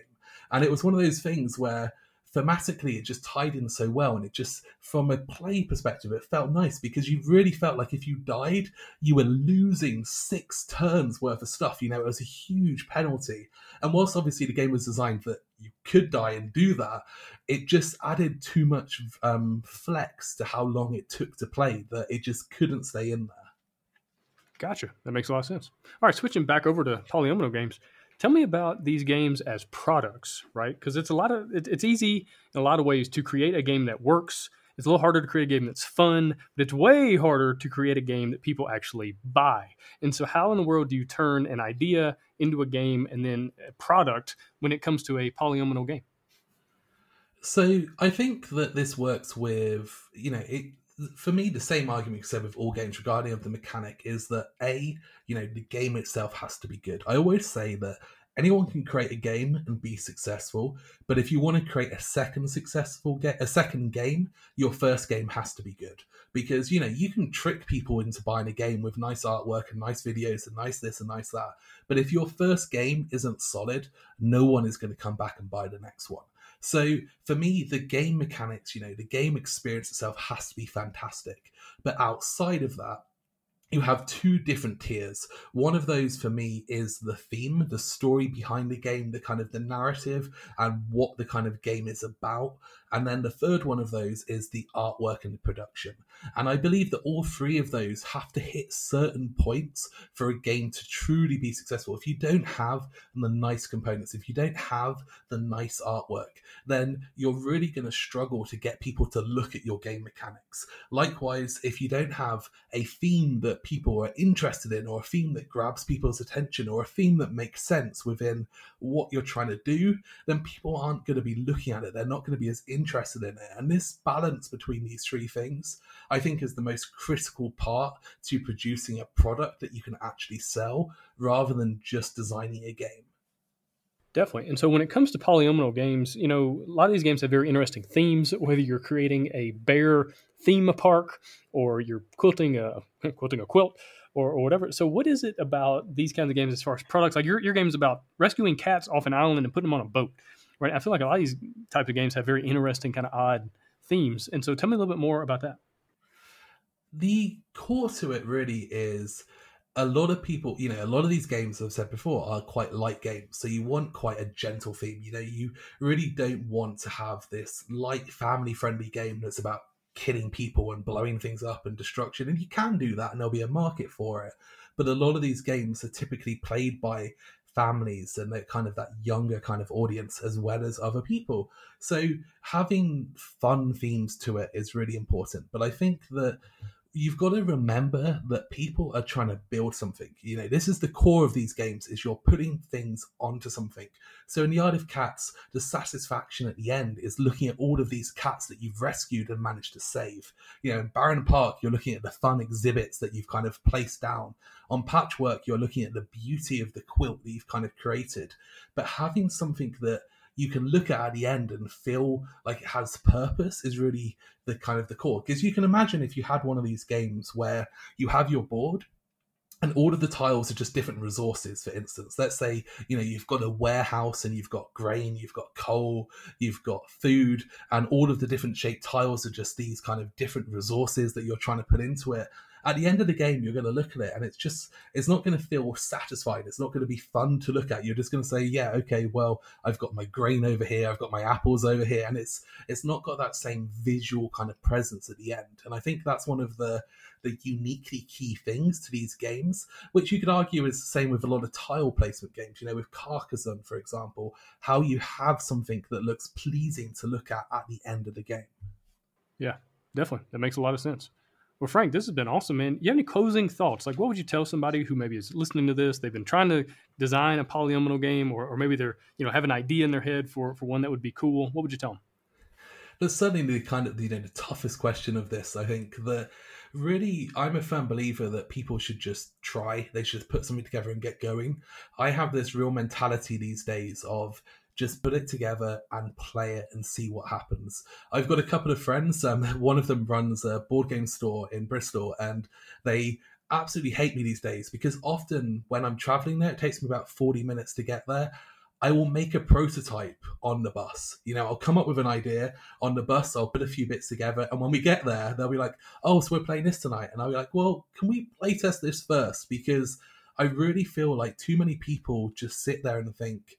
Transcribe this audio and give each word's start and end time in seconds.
And 0.52 0.64
it 0.64 0.72
was 0.72 0.84
one 0.84 0.94
of 0.94 1.00
those 1.00 1.22
things 1.22 1.58
where 1.58 1.94
thematically 2.36 2.96
it 2.98 3.06
just 3.06 3.24
tied 3.24 3.56
in 3.56 3.68
so 3.68 3.90
well 3.90 4.16
and 4.16 4.24
it 4.24 4.32
just 4.32 4.64
from 4.82 5.10
a 5.10 5.18
play 5.18 5.64
perspective 5.64 6.12
it 6.12 6.24
felt 6.24 6.52
nice 6.52 6.80
because 6.80 7.10
you 7.10 7.22
really 7.26 7.52
felt 7.52 7.78
like 7.78 7.92
if 7.94 8.06
you 8.06 8.18
died 8.18 8.68
you 9.02 9.16
were 9.16 9.24
losing 9.24 10.06
six 10.06 10.66
turns 10.66 11.22
worth 11.22 11.42
of 11.42 11.48
stuff 11.48 11.82
you 11.82 11.90
know 11.90 12.00
it 12.00 12.06
was 12.06 12.22
a 12.22 12.26
huge 12.26 12.88
penalty. 12.88 13.50
And 13.82 13.94
whilst 13.94 14.16
obviously 14.16 14.46
the 14.46 14.54
game 14.54 14.72
was 14.72 14.86
designed 14.86 15.24
that 15.24 15.40
you 15.60 15.72
could 15.84 16.12
die 16.12 16.32
and 16.32 16.54
do 16.54 16.74
that 16.76 17.02
it 17.48 17.66
just 17.66 17.96
added 18.04 18.42
too 18.42 18.66
much 18.66 19.02
um, 19.24 19.64
flex 19.66 20.36
to 20.36 20.46
how 20.46 20.64
long 20.64 20.94
it 20.94 21.10
took 21.10 21.36
to 21.38 21.48
play 21.48 21.86
that 21.90 22.06
it 22.10 22.22
just 22.22 22.52
couldn't 22.52 22.84
stay 22.84 23.12
in 23.12 23.28
there. 23.28 23.36
Gotcha. 24.60 24.90
That 25.04 25.14
makes 25.14 25.30
a 25.30 25.32
lot 25.32 25.40
of 25.40 25.46
sense. 25.46 25.72
All 25.86 26.08
right 26.08 26.16
switching 26.16 26.46
back 26.46 26.68
over 26.68 26.84
to 26.84 26.98
polyomino 27.12 27.52
games 27.52 27.80
Tell 28.20 28.30
me 28.30 28.44
about 28.44 28.84
these 28.84 29.04
games 29.04 29.40
as 29.40 29.64
products, 29.66 30.44
right? 30.54 30.78
Because 30.78 30.98
it's 30.98 31.10
a 31.10 31.16
lot 31.16 31.32
of 31.32 31.52
it, 31.54 31.68
it's 31.70 31.86
easy 31.86 32.28
in 32.54 32.60
a 32.60 32.64
lot 32.64 32.80
of 32.80 32.86
ways 32.86 33.08
to 33.10 33.24
create 33.24 33.56
a 33.56 33.62
game 33.62 33.86
that 33.86 34.02
works. 34.02 34.50
It's 34.78 34.86
a 34.86 34.90
little 34.90 35.00
harder 35.00 35.22
to 35.22 35.28
create 35.28 35.50
a 35.52 35.60
game 35.60 35.66
that's 35.66 35.86
fun, 35.86 36.36
but 36.56 36.64
it's 36.64 36.74
way 36.74 37.16
harder 37.16 37.54
to 37.54 37.70
create 37.70 37.98
a 37.98 38.02
game 38.02 38.32
that 38.32 38.42
people 38.42 38.70
actually 38.70 39.16
buy. 39.24 39.68
And 40.02 40.14
so, 40.14 40.26
how 40.26 40.52
in 40.52 40.58
the 40.58 40.64
world 40.64 40.90
do 40.90 40.98
you 40.98 41.06
turn 41.06 41.46
an 41.46 41.62
idea 41.62 42.18
into 42.40 42.62
a 42.62 42.66
game 42.66 43.08
and 43.10 43.24
then 43.24 43.52
a 43.68 43.72
product 43.74 44.36
when 44.60 44.74
it 44.74 44.82
comes 44.82 45.04
to 45.04 45.18
a 45.18 45.32
polyomino 45.32 45.88
game? 45.88 46.04
So, 47.42 47.84
I 48.00 48.10
think 48.10 48.50
that 48.50 48.76
this 48.76 48.98
works 48.98 49.36
with, 49.36 50.10
you 50.14 50.32
know, 50.32 50.44
it, 50.48 50.74
for 51.16 51.32
me, 51.32 51.50
the 51.50 51.60
same 51.60 51.90
argument 51.90 52.20
you 52.20 52.24
said 52.24 52.44
with 52.44 52.58
all 52.58 52.72
games 52.72 52.98
regarding 52.98 53.34
of 53.34 53.44
the 53.44 53.50
mechanic 53.50 54.02
is 54.06 54.28
that 54.28 54.50
a, 54.62 54.98
you 55.28 55.36
know, 55.36 55.48
the 55.54 55.62
game 55.62 55.96
itself 55.96 56.34
has 56.34 56.58
to 56.60 56.68
be 56.68 56.78
good. 56.78 57.04
I 57.08 57.16
always 57.16 57.46
say 57.46 57.76
that 57.76 57.98
anyone 58.38 58.66
can 58.66 58.84
create 58.84 59.12
a 59.12 59.16
game 59.16 59.62
and 59.68 59.82
be 59.82 59.96
successful, 59.96 60.78
but 61.08 61.18
if 61.18 61.32
you 61.32 61.40
want 61.40 61.58
to 61.58 61.72
create 61.72 61.92
a 61.92 62.00
second 62.00 62.50
successful 62.50 63.16
game, 63.16 63.36
a 63.40 63.48
second 63.48 63.92
game, 63.92 64.30
your 64.56 64.72
first 64.72 65.10
game 65.10 65.28
has 65.30 65.54
to 65.56 65.62
be 65.62 65.74
good 65.74 66.04
because 66.32 66.72
you 66.72 66.80
know 66.80 66.86
you 66.86 67.12
can 67.12 67.32
trick 67.32 67.66
people 67.66 68.00
into 68.00 68.22
buying 68.24 68.48
a 68.48 68.52
game 68.52 68.82
with 68.82 68.98
nice 68.98 69.26
artwork 69.26 69.72
and 69.72 69.80
nice 69.80 70.04
videos 70.04 70.48
and 70.48 70.56
nice 70.56 70.80
this 70.80 71.00
and 71.00 71.10
nice 71.10 71.30
that, 71.32 71.52
but 71.88 71.98
if 71.98 72.14
your 72.14 72.28
first 72.28 72.72
game 72.72 73.08
isn't 73.12 73.42
solid, 73.42 73.88
no 74.20 74.46
one 74.46 74.66
is 74.66 74.78
going 74.78 74.94
to 74.94 75.02
come 75.02 75.16
back 75.16 75.36
and 75.40 75.50
buy 75.50 75.68
the 75.68 75.80
next 75.80 76.10
one. 76.10 76.26
So 76.62 76.98
for 77.26 77.36
me, 77.36 77.64
the 77.64 77.80
game 77.80 78.18
mechanics, 78.18 78.76
you 78.76 78.82
know, 78.82 78.94
the 78.94 79.06
game 79.06 79.38
experience 79.38 79.92
itself 79.92 80.18
has 80.18 80.50
to 80.50 80.56
be 80.56 80.66
fantastic. 80.66 81.52
But 81.84 82.00
outside 82.00 82.64
of 82.64 82.76
that, 82.78 83.04
you 83.72 83.82
have 83.82 84.06
two 84.08 84.40
different 84.40 84.80
tiers. 84.80 85.28
One 85.54 85.76
of 85.76 85.86
those 85.86 86.18
for 86.18 86.32
me 86.32 86.66
is 86.68 86.98
the 86.98 87.16
theme, 87.16 87.68
the 87.70 87.78
story 87.78 88.28
behind 88.28 88.72
the 88.72 88.78
game, 88.78 89.12
the 89.12 89.20
kind 89.20 89.40
of 89.40 89.52
the 89.52 89.60
narrative 89.60 90.30
and 90.58 90.84
what 90.90 91.18
the 91.18 91.26
kind 91.26 91.46
of 91.46 91.62
game 91.62 91.88
is 91.88 92.02
about. 92.02 92.56
And 92.92 93.06
then 93.06 93.22
the 93.22 93.30
third 93.30 93.64
one 93.64 93.80
of 93.80 93.92
those 93.92 94.24
is 94.28 94.50
the 94.50 94.68
artwork 94.76 95.24
and 95.24 95.34
the 95.34 95.38
production. 95.38 95.96
And 96.36 96.50
I 96.50 96.58
believe 96.58 96.92
that 96.92 97.02
all 97.06 97.24
three 97.24 97.58
of 97.58 97.72
those 97.72 98.04
have 98.04 98.32
to 98.34 98.40
hit 98.40 98.74
certain 98.74 99.34
points 99.40 99.90
for 100.14 100.30
a 100.30 100.40
game 100.40 100.72
to 100.72 100.88
truly 100.88 101.38
be 101.38 101.54
successful. 101.54 101.96
If 101.96 102.08
you 102.08 102.16
don't 102.16 102.46
have 102.46 102.88
the 103.16 103.30
nice 103.30 103.68
components, 103.68 104.14
if 104.14 104.28
you 104.28 104.36
don't 104.36 104.58
have 104.58 105.04
the 105.30 105.38
nice 105.38 105.82
artwork, 105.86 106.42
then 106.66 107.08
you're 107.16 107.34
really 107.34 107.68
going 107.68 107.86
to 107.86 107.92
struggle 107.92 108.44
to 108.46 108.58
get 108.58 108.80
people 108.80 109.06
to 109.08 109.22
look 109.22 109.56
at 109.56 109.66
your 109.66 109.80
game 109.80 110.04
mechanics. 110.04 110.66
Likewise, 110.92 111.60
if 111.64 111.80
you 111.80 111.88
don't 111.88 112.14
have 112.14 112.50
a 112.74 112.84
theme 112.84 113.40
that 113.42 113.64
people 113.64 114.04
are 114.04 114.14
interested 114.18 114.72
in, 114.72 114.88
or 114.88 115.00
a 115.00 115.04
theme 115.04 115.34
that 115.36 115.48
grabs 115.48 115.84
people's 115.84 116.20
attention, 116.20 116.68
or 116.68 116.82
a 116.82 116.88
theme 116.88 117.18
that 117.18 117.32
makes 117.32 117.64
sense 117.64 118.06
within 118.06 118.48
what 118.80 119.10
you're 119.12 119.22
trying 119.22 119.48
to 119.48 119.60
do, 119.64 119.98
then 120.26 120.42
people 120.42 120.76
aren't 120.76 121.06
going 121.06 121.16
to 121.16 121.22
be 121.22 121.36
looking 121.36 121.74
at 121.74 121.84
it. 121.84 121.94
They're 121.94 122.06
not 122.06 122.26
going 122.26 122.38
to 122.38 122.42
be 122.42 122.50
as 122.50 122.64
interested 122.68 122.79
in 122.84 123.38
it. 123.38 123.38
And 123.58 123.70
this 123.70 124.00
balance 124.06 124.48
between 124.48 124.84
these 124.84 125.04
three 125.04 125.28
things, 125.28 125.80
I 126.10 126.20
think, 126.20 126.42
is 126.42 126.56
the 126.56 126.62
most 126.62 126.92
critical 126.94 127.52
part 127.52 127.96
to 128.24 128.40
producing 128.40 129.00
a 129.00 129.06
product 129.06 129.60
that 129.62 129.74
you 129.74 129.82
can 129.82 129.98
actually 130.02 130.40
sell 130.40 130.92
rather 131.18 131.54
than 131.54 131.80
just 131.84 132.16
designing 132.16 132.64
a 132.66 132.74
game. 132.74 133.06
Definitely. 134.14 134.50
And 134.50 134.58
so 134.58 134.70
when 134.70 134.82
it 134.82 134.90
comes 134.90 135.12
to 135.12 135.20
polyomino 135.20 135.74
games, 135.74 136.16
you 136.16 136.28
know, 136.28 136.64
a 136.68 136.72
lot 136.72 136.86
of 136.86 136.94
these 136.94 137.04
games 137.04 137.22
have 137.22 137.30
very 137.30 137.48
interesting 137.48 137.84
themes, 137.84 138.32
whether 138.32 138.60
you're 138.60 138.80
creating 138.80 139.30
a 139.36 139.52
bear 139.52 140.08
theme 140.42 140.72
park 140.76 141.20
or 141.52 141.80
you're 141.80 142.04
quilting 142.18 142.58
a 142.58 142.80
quilting 143.16 143.40
a 143.40 143.46
quilt 143.46 143.78
or, 144.16 144.32
or 144.32 144.44
whatever. 144.44 144.72
So 144.72 144.88
what 144.88 145.06
is 145.06 145.24
it 145.24 145.36
about 145.38 145.96
these 145.96 146.12
kinds 146.12 146.30
of 146.30 146.36
games 146.36 146.54
as 146.54 146.64
far 146.64 146.74
as 146.76 146.84
products? 146.84 147.16
Like 147.16 147.26
your, 147.26 147.40
your 147.40 147.54
game 147.54 147.68
is 147.68 147.76
about 147.76 148.02
rescuing 148.18 148.56
cats 148.56 148.88
off 148.88 149.06
an 149.06 149.14
island 149.14 149.46
and 149.46 149.54
putting 149.54 149.70
them 149.70 149.76
on 149.76 149.82
a 149.82 149.86
boat 149.86 150.12
right? 150.60 150.74
I 150.74 150.80
feel 150.80 150.92
like 150.92 151.02
a 151.02 151.06
lot 151.06 151.16
of 151.16 151.20
these 151.20 151.36
types 151.72 151.90
of 151.90 151.96
games 151.96 152.14
have 152.16 152.26
very 152.26 152.48
interesting, 152.48 152.92
kind 152.92 153.08
of 153.08 153.14
odd 153.14 153.50
themes. 153.88 154.30
And 154.32 154.44
so 154.44 154.56
tell 154.56 154.70
me 154.70 154.76
a 154.76 154.80
little 154.80 154.94
bit 154.94 155.00
more 155.00 155.22
about 155.22 155.42
that. 155.42 155.58
The 156.94 157.38
core 157.54 157.90
to 157.90 158.12
it 158.12 158.26
really 158.26 158.68
is 158.72 159.24
a 159.76 159.86
lot 159.86 160.10
of 160.10 160.24
people, 160.24 160.56
you 160.60 160.70
know, 160.70 160.84
a 160.84 160.88
lot 160.88 161.04
of 161.04 161.10
these 161.10 161.26
games 161.26 161.62
I've 161.62 161.72
said 161.72 161.90
before 161.90 162.28
are 162.28 162.42
quite 162.42 162.74
light 162.74 163.02
games. 163.02 163.38
So 163.38 163.48
you 163.48 163.64
want 163.64 163.94
quite 163.94 164.20
a 164.20 164.26
gentle 164.26 164.74
theme. 164.74 165.00
You 165.02 165.12
know, 165.12 165.20
you 165.20 165.54
really 165.80 166.08
don't 166.10 166.46
want 166.48 166.80
to 166.80 166.90
have 166.90 167.28
this 167.32 167.64
light, 167.70 168.08
family 168.12 168.54
friendly 168.54 168.90
game 168.90 169.20
that's 169.22 169.40
about 169.40 169.62
killing 169.96 170.32
people 170.32 170.72
and 170.72 170.84
blowing 170.84 171.20
things 171.20 171.44
up 171.44 171.66
and 171.66 171.78
destruction. 171.78 172.30
And 172.30 172.40
you 172.40 172.48
can 172.48 172.78
do 172.78 172.96
that 172.96 173.12
and 173.12 173.20
there'll 173.20 173.32
be 173.32 173.42
a 173.42 173.48
market 173.48 173.90
for 173.90 174.26
it. 174.26 174.34
But 174.76 174.88
a 174.88 174.94
lot 174.94 175.16
of 175.16 175.22
these 175.22 175.42
games 175.42 175.84
are 175.84 175.90
typically 175.90 176.36
played 176.36 176.82
by 176.82 177.14
families 177.60 178.18
and 178.18 178.32
that 178.32 178.48
kind 178.48 178.68
of 178.68 178.76
that 178.76 178.92
younger 179.04 179.40
kind 179.42 179.62
of 179.62 179.70
audience 179.70 180.22
as 180.24 180.40
well 180.40 180.64
as 180.64 180.80
other 180.80 181.02
people. 181.02 181.52
So 181.80 182.08
having 182.42 183.10
fun 183.18 183.74
themes 183.74 184.18
to 184.20 184.38
it 184.38 184.50
is 184.54 184.76
really 184.76 184.96
important. 184.96 185.48
But 185.52 185.62
I 185.62 185.70
think 185.70 186.08
that 186.12 186.40
you've 186.94 187.18
got 187.18 187.30
to 187.30 187.44
remember 187.44 188.20
that 188.30 188.50
people 188.50 188.92
are 188.96 189.04
trying 189.04 189.28
to 189.28 189.40
build 189.50 189.76
something. 189.76 190.16
You 190.22 190.38
know, 190.38 190.48
this 190.48 190.68
is 190.68 190.80
the 190.80 190.88
core 190.88 191.24
of 191.24 191.34
these 191.34 191.54
games 191.54 191.88
is 191.88 192.04
you're 192.04 192.16
putting 192.16 192.58
things 192.72 193.06
onto 193.20 193.50
something. 193.50 193.88
So 194.26 194.44
in 194.44 194.50
the 194.50 194.60
Isle 194.60 194.76
of 194.76 194.88
Cats, 194.88 195.34
the 195.54 195.62
satisfaction 195.62 196.48
at 196.48 196.56
the 196.56 196.72
end 196.72 196.98
is 196.98 197.20
looking 197.20 197.48
at 197.48 197.60
all 197.60 197.80
of 197.80 197.90
these 197.90 198.12
cats 198.12 198.48
that 198.48 198.62
you've 198.62 198.82
rescued 198.82 199.30
and 199.30 199.42
managed 199.42 199.74
to 199.74 199.80
save. 199.80 200.34
You 200.64 200.74
know, 200.74 201.12
in 201.12 201.26
Park, 201.26 201.58
you're 201.62 201.72
looking 201.72 201.94
at 201.94 202.02
the 202.02 202.12
fun 202.12 202.42
exhibits 202.42 202.98
that 203.00 203.14
you've 203.14 203.28
kind 203.28 203.46
of 203.46 203.64
placed 203.64 204.02
down. 204.02 204.34
On 204.72 204.84
Patchwork, 204.84 205.46
you're 205.46 205.58
looking 205.58 205.84
at 205.84 205.94
the 205.94 206.08
beauty 206.12 206.60
of 206.60 206.74
the 206.74 206.82
quilt 206.82 207.24
that 207.24 207.32
you've 207.32 207.48
kind 207.48 207.66
of 207.66 207.76
created. 207.76 208.34
But 208.74 208.86
having 208.86 209.30
something 209.30 209.76
that 209.82 210.02
you 210.36 210.50
can 210.50 210.66
look 210.66 210.90
at 210.90 211.00
at 211.00 211.14
the 211.14 211.26
end 211.26 211.52
and 211.52 211.72
feel 211.72 212.24
like 212.46 212.62
it 212.62 212.68
has 212.68 212.98
purpose 212.98 213.66
is 213.66 213.80
really 213.80 214.18
the 214.46 214.56
kind 214.56 214.80
of 214.80 214.88
the 214.88 214.96
core. 214.96 215.24
Because 215.26 215.44
you 215.44 215.54
can 215.54 215.64
imagine 215.64 216.02
if 216.02 216.16
you 216.16 216.24
had 216.24 216.44
one 216.44 216.58
of 216.58 216.64
these 216.64 216.84
games 216.84 217.36
where 217.36 217.68
you 217.98 218.08
have 218.08 218.32
your 218.32 218.44
board 218.44 218.86
and 219.62 219.74
all 219.74 219.94
of 219.94 220.00
the 220.00 220.08
tiles 220.08 220.50
are 220.50 220.56
just 220.56 220.74
different 220.74 221.02
resources 221.02 221.64
for 221.64 221.72
instance 221.72 222.18
let's 222.18 222.38
say 222.38 222.64
you 222.88 222.96
know 222.96 223.04
you've 223.04 223.28
got 223.28 223.44
a 223.44 223.50
warehouse 223.50 224.26
and 224.26 224.36
you've 224.36 224.50
got 224.50 224.74
grain 224.74 225.16
you've 225.16 225.34
got 225.34 225.54
coal 225.56 226.10
you've 226.40 226.64
got 226.64 226.90
food 226.90 227.44
and 227.72 227.88
all 227.88 228.10
of 228.10 228.20
the 228.20 228.28
different 228.28 228.56
shaped 228.56 228.84
tiles 228.84 229.26
are 229.26 229.32
just 229.32 229.58
these 229.58 229.82
kind 229.82 230.02
of 230.02 230.16
different 230.16 230.48
resources 230.50 231.14
that 231.14 231.26
you're 231.26 231.38
trying 231.38 231.58
to 231.58 231.64
put 231.64 231.82
into 231.82 232.14
it 232.14 232.28
at 232.66 232.76
the 232.76 232.86
end 232.86 233.02
of 233.02 233.08
the 233.08 233.14
game, 233.14 233.44
you're 233.44 233.54
going 233.54 233.66
to 233.66 233.72
look 233.72 233.96
at 233.96 234.02
it 234.02 234.14
and 234.16 234.24
it's 234.24 234.38
just, 234.38 234.72
it's 234.94 235.08
not 235.08 235.24
going 235.24 235.38
to 235.38 235.44
feel 235.44 235.74
satisfying. 235.76 236.44
It's 236.46 236.60
not 236.60 236.74
going 236.74 236.82
to 236.82 236.88
be 236.88 236.98
fun 236.98 237.40
to 237.42 237.52
look 237.52 237.72
at. 237.72 237.86
You're 237.86 237.96
just 237.96 238.12
going 238.12 238.24
to 238.24 238.30
say, 238.30 238.44
yeah, 238.44 238.72
okay, 238.72 239.08
well, 239.08 239.42
I've 239.64 239.80
got 239.80 239.96
my 239.96 240.06
grain 240.06 240.46
over 240.46 240.66
here, 240.66 240.90
I've 240.90 241.00
got 241.00 241.12
my 241.12 241.22
apples 241.22 241.66
over 241.66 241.86
here, 241.86 242.06
and 242.08 242.18
it's 242.18 242.42
it's 242.68 242.86
not 242.86 243.04
got 243.04 243.18
that 243.18 243.36
same 243.36 243.70
visual 243.82 244.30
kind 244.30 244.50
of 244.50 244.62
presence 244.62 245.10
at 245.10 245.18
the 245.18 245.34
end. 245.34 245.62
And 245.66 245.74
I 245.74 245.80
think 245.80 246.04
that's 246.04 246.28
one 246.28 246.40
of 246.40 246.58
the 246.58 246.84
the 247.22 247.38
uniquely 247.44 248.02
key 248.02 248.36
things 248.36 248.80
to 248.86 248.92
these 248.92 249.16
games, 249.16 249.68
which 249.92 250.12
you 250.12 250.20
could 250.20 250.30
argue 250.30 250.66
is 250.66 250.80
the 250.80 250.88
same 250.88 251.10
with 251.10 251.24
a 251.24 251.28
lot 251.28 251.44
of 251.44 251.52
tile 251.52 251.92
placement 251.92 252.34
games. 252.34 252.62
You 252.62 252.68
know, 252.68 252.76
with 252.76 252.92
Carcassonne, 252.92 253.64
for 253.64 253.78
example, 253.78 254.36
how 254.60 254.82
you 254.82 255.00
have 255.00 255.42
something 255.42 255.84
that 255.90 256.04
looks 256.04 256.28
pleasing 256.28 256.94
to 257.00 257.08
look 257.08 257.32
at 257.32 257.46
at 257.52 257.68
the 257.68 257.80
end 257.86 258.08
of 258.08 258.16
the 258.16 258.24
game. 258.24 258.46
Yeah, 259.38 259.56
definitely. 259.96 260.28
That 260.32 260.40
makes 260.40 260.58
a 260.58 260.62
lot 260.62 260.74
of 260.74 260.80
sense. 260.80 261.10
Well, 261.60 261.68
Frank, 261.68 261.92
this 261.92 262.06
has 262.06 262.16
been 262.16 262.30
awesome, 262.30 262.58
man. 262.58 262.78
You 262.80 262.90
have 262.90 262.96
any 262.96 263.04
closing 263.04 263.50
thoughts? 263.50 263.86
Like, 263.86 263.98
what 263.98 264.08
would 264.08 264.18
you 264.18 264.24
tell 264.24 264.46
somebody 264.46 264.84
who 264.84 264.96
maybe 264.96 265.18
is 265.18 265.34
listening 265.34 265.68
to 265.68 265.74
this? 265.74 266.00
They've 266.00 266.14
been 266.14 266.24
trying 266.24 266.48
to 266.50 266.66
design 266.98 267.40
a 267.40 267.44
polyomino 267.44 268.02
game, 268.02 268.32
or, 268.32 268.48
or 268.48 268.56
maybe 268.56 268.78
they're, 268.78 268.98
you 269.18 269.26
know, 269.26 269.32
have 269.32 269.44
an 269.44 269.52
idea 269.52 269.84
in 269.84 269.92
their 269.92 270.00
head 270.00 270.30
for, 270.30 270.56
for 270.56 270.68
one 270.68 270.82
that 270.82 270.92
would 270.92 271.02
be 271.02 271.12
cool. 271.12 271.50
What 271.52 271.64
would 271.64 271.72
you 271.72 271.78
tell 271.78 271.92
them? 271.92 272.00
That's 273.02 273.16
certainly 273.16 273.42
the 273.42 273.60
kind 273.60 273.88
of, 273.88 274.00
you 274.00 274.08
know, 274.08 274.20
the 274.20 274.30
toughest 274.30 274.80
question 274.80 275.18
of 275.18 275.30
this. 275.30 275.58
I 275.58 275.66
think 275.66 275.98
that 276.06 276.30
really, 276.74 277.30
I'm 277.36 277.58
a 277.58 277.62
firm 277.62 277.88
believer 277.88 278.30
that 278.30 278.50
people 278.50 278.78
should 278.78 279.00
just 279.00 279.42
try. 279.42 279.90
They 279.94 280.04
should 280.04 280.30
put 280.30 280.46
something 280.46 280.66
together 280.66 280.92
and 280.92 281.02
get 281.02 281.22
going. 281.22 281.62
I 281.98 282.12
have 282.12 282.32
this 282.32 282.56
real 282.56 282.72
mentality 282.72 283.38
these 283.38 283.66
days 283.66 284.06
of 284.08 284.42
just 284.80 285.04
put 285.04 285.14
it 285.14 285.28
together 285.28 285.82
and 285.92 286.16
play 286.16 286.56
it 286.56 286.68
and 286.72 286.86
see 286.86 287.12
what 287.12 287.28
happens. 287.28 287.84
I've 288.14 288.30
got 288.30 288.40
a 288.40 288.44
couple 288.44 288.72
of 288.72 288.82
friends. 288.82 289.26
Um, 289.26 289.44
one 289.60 289.78
of 289.78 289.88
them 289.88 290.06
runs 290.06 290.46
a 290.46 290.62
board 290.70 290.88
game 290.88 291.06
store 291.06 291.50
in 291.52 291.66
Bristol, 291.66 292.16
and 292.18 292.48
they 292.86 293.20
absolutely 293.52 293.92
hate 293.92 294.16
me 294.16 294.24
these 294.24 294.40
days 294.40 294.70
because 294.70 294.98
often 295.04 295.66
when 295.68 295.84
I'm 295.84 295.98
traveling 295.98 296.40
there, 296.40 296.52
it 296.52 296.58
takes 296.58 296.82
me 296.82 296.88
about 296.88 297.10
40 297.10 297.44
minutes 297.44 297.74
to 297.74 297.84
get 297.84 298.06
there. 298.08 298.32
I 298.82 298.92
will 298.92 299.04
make 299.04 299.36
a 299.36 299.42
prototype 299.42 300.24
on 300.42 300.64
the 300.64 300.72
bus. 300.72 301.18
You 301.26 301.36
know, 301.36 301.46
I'll 301.46 301.58
come 301.58 301.78
up 301.78 301.86
with 301.86 302.00
an 302.00 302.08
idea 302.08 302.54
on 302.82 302.96
the 302.96 303.02
bus, 303.02 303.36
I'll 303.36 303.48
put 303.48 303.62
a 303.62 303.68
few 303.68 303.86
bits 303.86 304.08
together, 304.08 304.48
and 304.50 304.62
when 304.62 304.72
we 304.72 304.80
get 304.80 305.04
there, 305.04 305.36
they'll 305.38 305.50
be 305.50 305.58
like, 305.58 305.76
oh, 306.06 306.22
so 306.22 306.38
we're 306.38 306.46
playing 306.46 306.64
this 306.64 306.80
tonight. 306.80 307.10
And 307.12 307.22
I'll 307.22 307.28
be 307.28 307.36
like, 307.36 307.54
well, 307.54 307.86
can 307.98 308.08
we 308.08 308.30
play 308.40 308.58
test 308.58 308.82
this 308.82 309.04
first? 309.04 309.50
Because 309.50 309.98
I 310.38 310.44
really 310.44 310.86
feel 310.86 311.18
like 311.18 311.38
too 311.38 311.58
many 311.58 311.76
people 311.76 312.32
just 312.34 312.64
sit 312.64 312.82
there 312.82 313.00
and 313.00 313.14
think, 313.14 313.59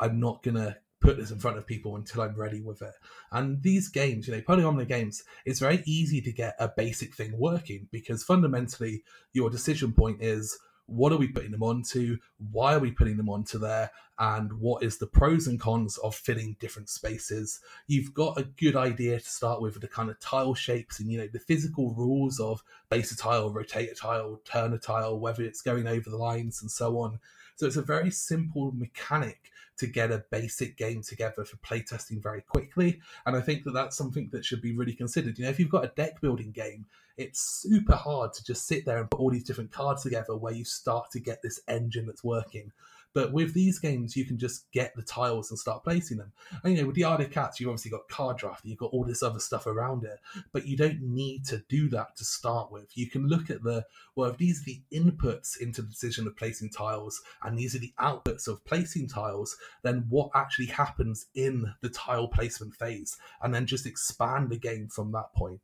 I'm 0.00 0.20
not 0.20 0.42
gonna 0.42 0.76
put 1.00 1.16
this 1.16 1.30
in 1.30 1.38
front 1.38 1.58
of 1.58 1.66
people 1.66 1.96
until 1.96 2.22
I'm 2.22 2.34
ready 2.34 2.60
with 2.60 2.82
it. 2.82 2.94
And 3.30 3.62
these 3.62 3.88
games, 3.88 4.26
you 4.26 4.34
know, 4.34 4.40
polyomino 4.40 4.86
games, 4.86 5.22
it's 5.44 5.60
very 5.60 5.82
easy 5.86 6.20
to 6.22 6.32
get 6.32 6.56
a 6.58 6.68
basic 6.68 7.14
thing 7.14 7.38
working 7.38 7.88
because 7.92 8.22
fundamentally 8.24 9.04
your 9.32 9.50
decision 9.50 9.92
point 9.92 10.22
is 10.22 10.58
what 10.86 11.12
are 11.12 11.18
we 11.18 11.28
putting 11.28 11.50
them 11.50 11.62
onto? 11.62 12.16
Why 12.50 12.74
are 12.74 12.78
we 12.78 12.90
putting 12.90 13.18
them 13.18 13.28
onto 13.28 13.58
there? 13.58 13.90
And 14.18 14.54
what 14.54 14.82
is 14.82 14.96
the 14.96 15.06
pros 15.06 15.46
and 15.46 15.60
cons 15.60 15.98
of 15.98 16.14
filling 16.14 16.56
different 16.58 16.88
spaces? 16.88 17.60
You've 17.86 18.14
got 18.14 18.38
a 18.38 18.44
good 18.44 18.74
idea 18.74 19.20
to 19.20 19.28
start 19.28 19.60
with 19.60 19.80
the 19.80 19.86
kind 19.86 20.08
of 20.08 20.18
tile 20.18 20.54
shapes 20.54 20.98
and 20.98 21.12
you 21.12 21.18
know 21.18 21.28
the 21.30 21.38
physical 21.38 21.94
rules 21.94 22.40
of 22.40 22.62
base 22.88 23.12
a 23.12 23.16
tile, 23.16 23.52
rotate 23.52 23.90
a 23.90 23.94
tile, 23.94 24.40
turn 24.44 24.72
a 24.72 24.78
tile, 24.78 25.20
whether 25.20 25.42
it's 25.42 25.60
going 25.60 25.86
over 25.86 26.08
the 26.08 26.16
lines 26.16 26.62
and 26.62 26.70
so 26.70 26.98
on. 26.98 27.20
So 27.56 27.66
it's 27.66 27.76
a 27.76 27.82
very 27.82 28.10
simple 28.10 28.72
mechanic 28.72 29.50
to 29.78 29.86
get 29.86 30.10
a 30.10 30.24
basic 30.30 30.76
game 30.76 31.02
together 31.02 31.44
for 31.44 31.56
playtesting 31.58 32.22
very 32.22 32.42
quickly. 32.42 33.00
And 33.26 33.36
I 33.36 33.40
think 33.40 33.64
that 33.64 33.72
that's 33.72 33.96
something 33.96 34.28
that 34.32 34.44
should 34.44 34.60
be 34.60 34.72
really 34.72 34.94
considered. 34.94 35.38
You 35.38 35.44
know, 35.44 35.50
if 35.50 35.58
you've 35.58 35.70
got 35.70 35.84
a 35.84 35.92
deck 35.96 36.20
building 36.20 36.50
game, 36.50 36.86
it's 37.16 37.40
super 37.40 37.96
hard 37.96 38.32
to 38.34 38.44
just 38.44 38.66
sit 38.66 38.84
there 38.84 38.98
and 38.98 39.10
put 39.10 39.20
all 39.20 39.30
these 39.30 39.44
different 39.44 39.72
cards 39.72 40.02
together 40.02 40.36
where 40.36 40.52
you 40.52 40.64
start 40.64 41.10
to 41.12 41.20
get 41.20 41.42
this 41.42 41.60
engine 41.68 42.06
that's 42.06 42.24
working. 42.24 42.72
But 43.18 43.32
with 43.32 43.52
these 43.52 43.80
games, 43.80 44.16
you 44.16 44.24
can 44.24 44.38
just 44.38 44.70
get 44.70 44.94
the 44.94 45.02
tiles 45.02 45.50
and 45.50 45.58
start 45.58 45.82
placing 45.82 46.18
them. 46.18 46.30
And 46.62 46.72
you 46.72 46.80
know, 46.80 46.86
with 46.86 46.94
the 46.94 47.02
Isle 47.02 47.20
of 47.20 47.32
Cats, 47.32 47.58
you've 47.58 47.68
obviously 47.68 47.90
got 47.90 48.08
card 48.08 48.36
draft, 48.36 48.64
you've 48.64 48.78
got 48.78 48.92
all 48.92 49.02
this 49.02 49.24
other 49.24 49.40
stuff 49.40 49.66
around 49.66 50.04
it, 50.04 50.20
but 50.52 50.68
you 50.68 50.76
don't 50.76 51.02
need 51.02 51.44
to 51.46 51.64
do 51.68 51.88
that 51.88 52.14
to 52.14 52.24
start 52.24 52.70
with. 52.70 52.96
You 52.96 53.10
can 53.10 53.26
look 53.26 53.50
at 53.50 53.64
the 53.64 53.84
well, 54.14 54.30
if 54.30 54.38
these 54.38 54.60
are 54.60 54.66
the 54.66 54.82
inputs 54.92 55.60
into 55.60 55.82
the 55.82 55.88
decision 55.88 56.28
of 56.28 56.36
placing 56.36 56.70
tiles, 56.70 57.20
and 57.42 57.58
these 57.58 57.74
are 57.74 57.80
the 57.80 57.92
outputs 57.98 58.46
of 58.46 58.64
placing 58.64 59.08
tiles, 59.08 59.56
then 59.82 60.06
what 60.08 60.30
actually 60.36 60.66
happens 60.66 61.26
in 61.34 61.74
the 61.80 61.88
tile 61.88 62.28
placement 62.28 62.76
phase, 62.76 63.16
and 63.42 63.52
then 63.52 63.66
just 63.66 63.84
expand 63.84 64.48
the 64.48 64.56
game 64.56 64.86
from 64.86 65.10
that 65.10 65.32
point. 65.34 65.60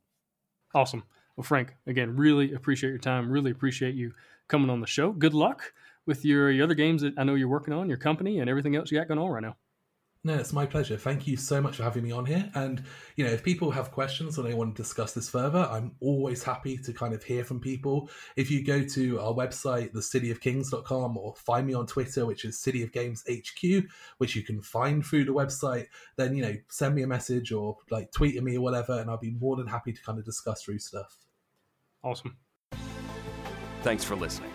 Awesome. 0.73 1.03
Well, 1.37 1.45
Frank, 1.45 1.77
again, 1.87 2.17
really 2.17 2.51
appreciate 2.51 2.89
your 2.89 2.99
time. 2.99 3.31
Really 3.31 3.51
appreciate 3.51 3.95
you 3.95 4.13
coming 4.49 4.69
on 4.69 4.81
the 4.81 4.87
show. 4.87 5.13
Good 5.13 5.33
luck 5.33 5.71
with 6.05 6.25
your, 6.25 6.51
your 6.51 6.65
other 6.65 6.73
games 6.73 7.01
that 7.01 7.13
I 7.17 7.23
know 7.23 7.35
you're 7.35 7.47
working 7.47 7.73
on, 7.73 7.89
your 7.89 7.97
company, 7.97 8.39
and 8.39 8.49
everything 8.49 8.75
else 8.75 8.91
you 8.91 8.97
got 8.97 9.07
going 9.07 9.19
on 9.19 9.29
right 9.29 9.43
now. 9.43 9.55
No, 10.25 10.33
it's 10.33 10.53
my 10.53 10.65
pleasure. 10.65 10.97
Thank 10.97 11.27
you 11.27 11.37
so 11.37 11.61
much 11.61 11.75
for 11.75 11.83
having 11.83 12.03
me 12.03 12.11
on 12.11 12.25
here. 12.25 12.49
And, 12.55 12.83
you 13.15 13.23
know, 13.23 13.29
if 13.29 13.43
people 13.43 13.69
have 13.69 13.91
questions 13.91 14.39
or 14.39 14.41
they 14.41 14.55
want 14.55 14.75
to 14.75 14.81
discuss 14.81 15.13
this 15.13 15.29
further, 15.29 15.67
I'm 15.69 15.91
always 15.99 16.41
happy 16.41 16.79
to 16.79 16.93
kind 16.93 17.13
of 17.13 17.23
hear 17.23 17.43
from 17.43 17.59
people. 17.59 18.09
If 18.35 18.49
you 18.49 18.65
go 18.65 18.83
to 18.83 19.19
our 19.19 19.33
website, 19.33 19.93
thecityofkings.com, 19.93 21.15
or 21.15 21.35
find 21.35 21.67
me 21.67 21.75
on 21.75 21.85
Twitter, 21.85 22.25
which 22.25 22.43
is 22.43 22.59
City 22.59 22.81
of 22.81 22.91
Games 22.91 23.23
HQ, 23.29 23.83
which 24.17 24.35
you 24.35 24.41
can 24.41 24.63
find 24.63 25.05
through 25.05 25.25
the 25.25 25.31
website, 25.31 25.85
then, 26.15 26.35
you 26.35 26.41
know, 26.41 26.55
send 26.69 26.95
me 26.95 27.03
a 27.03 27.07
message 27.07 27.51
or 27.51 27.77
like 27.91 28.11
tweet 28.11 28.35
at 28.35 28.43
me 28.43 28.57
or 28.57 28.61
whatever, 28.61 28.99
and 28.99 29.11
I'll 29.11 29.19
be 29.19 29.29
more 29.39 29.55
than 29.55 29.67
happy 29.67 29.93
to 29.93 30.01
kind 30.01 30.17
of 30.17 30.25
discuss 30.25 30.63
through 30.63 30.79
stuff. 30.79 31.15
Awesome. 32.03 32.35
Thanks 33.83 34.03
for 34.03 34.15
listening. 34.15 34.54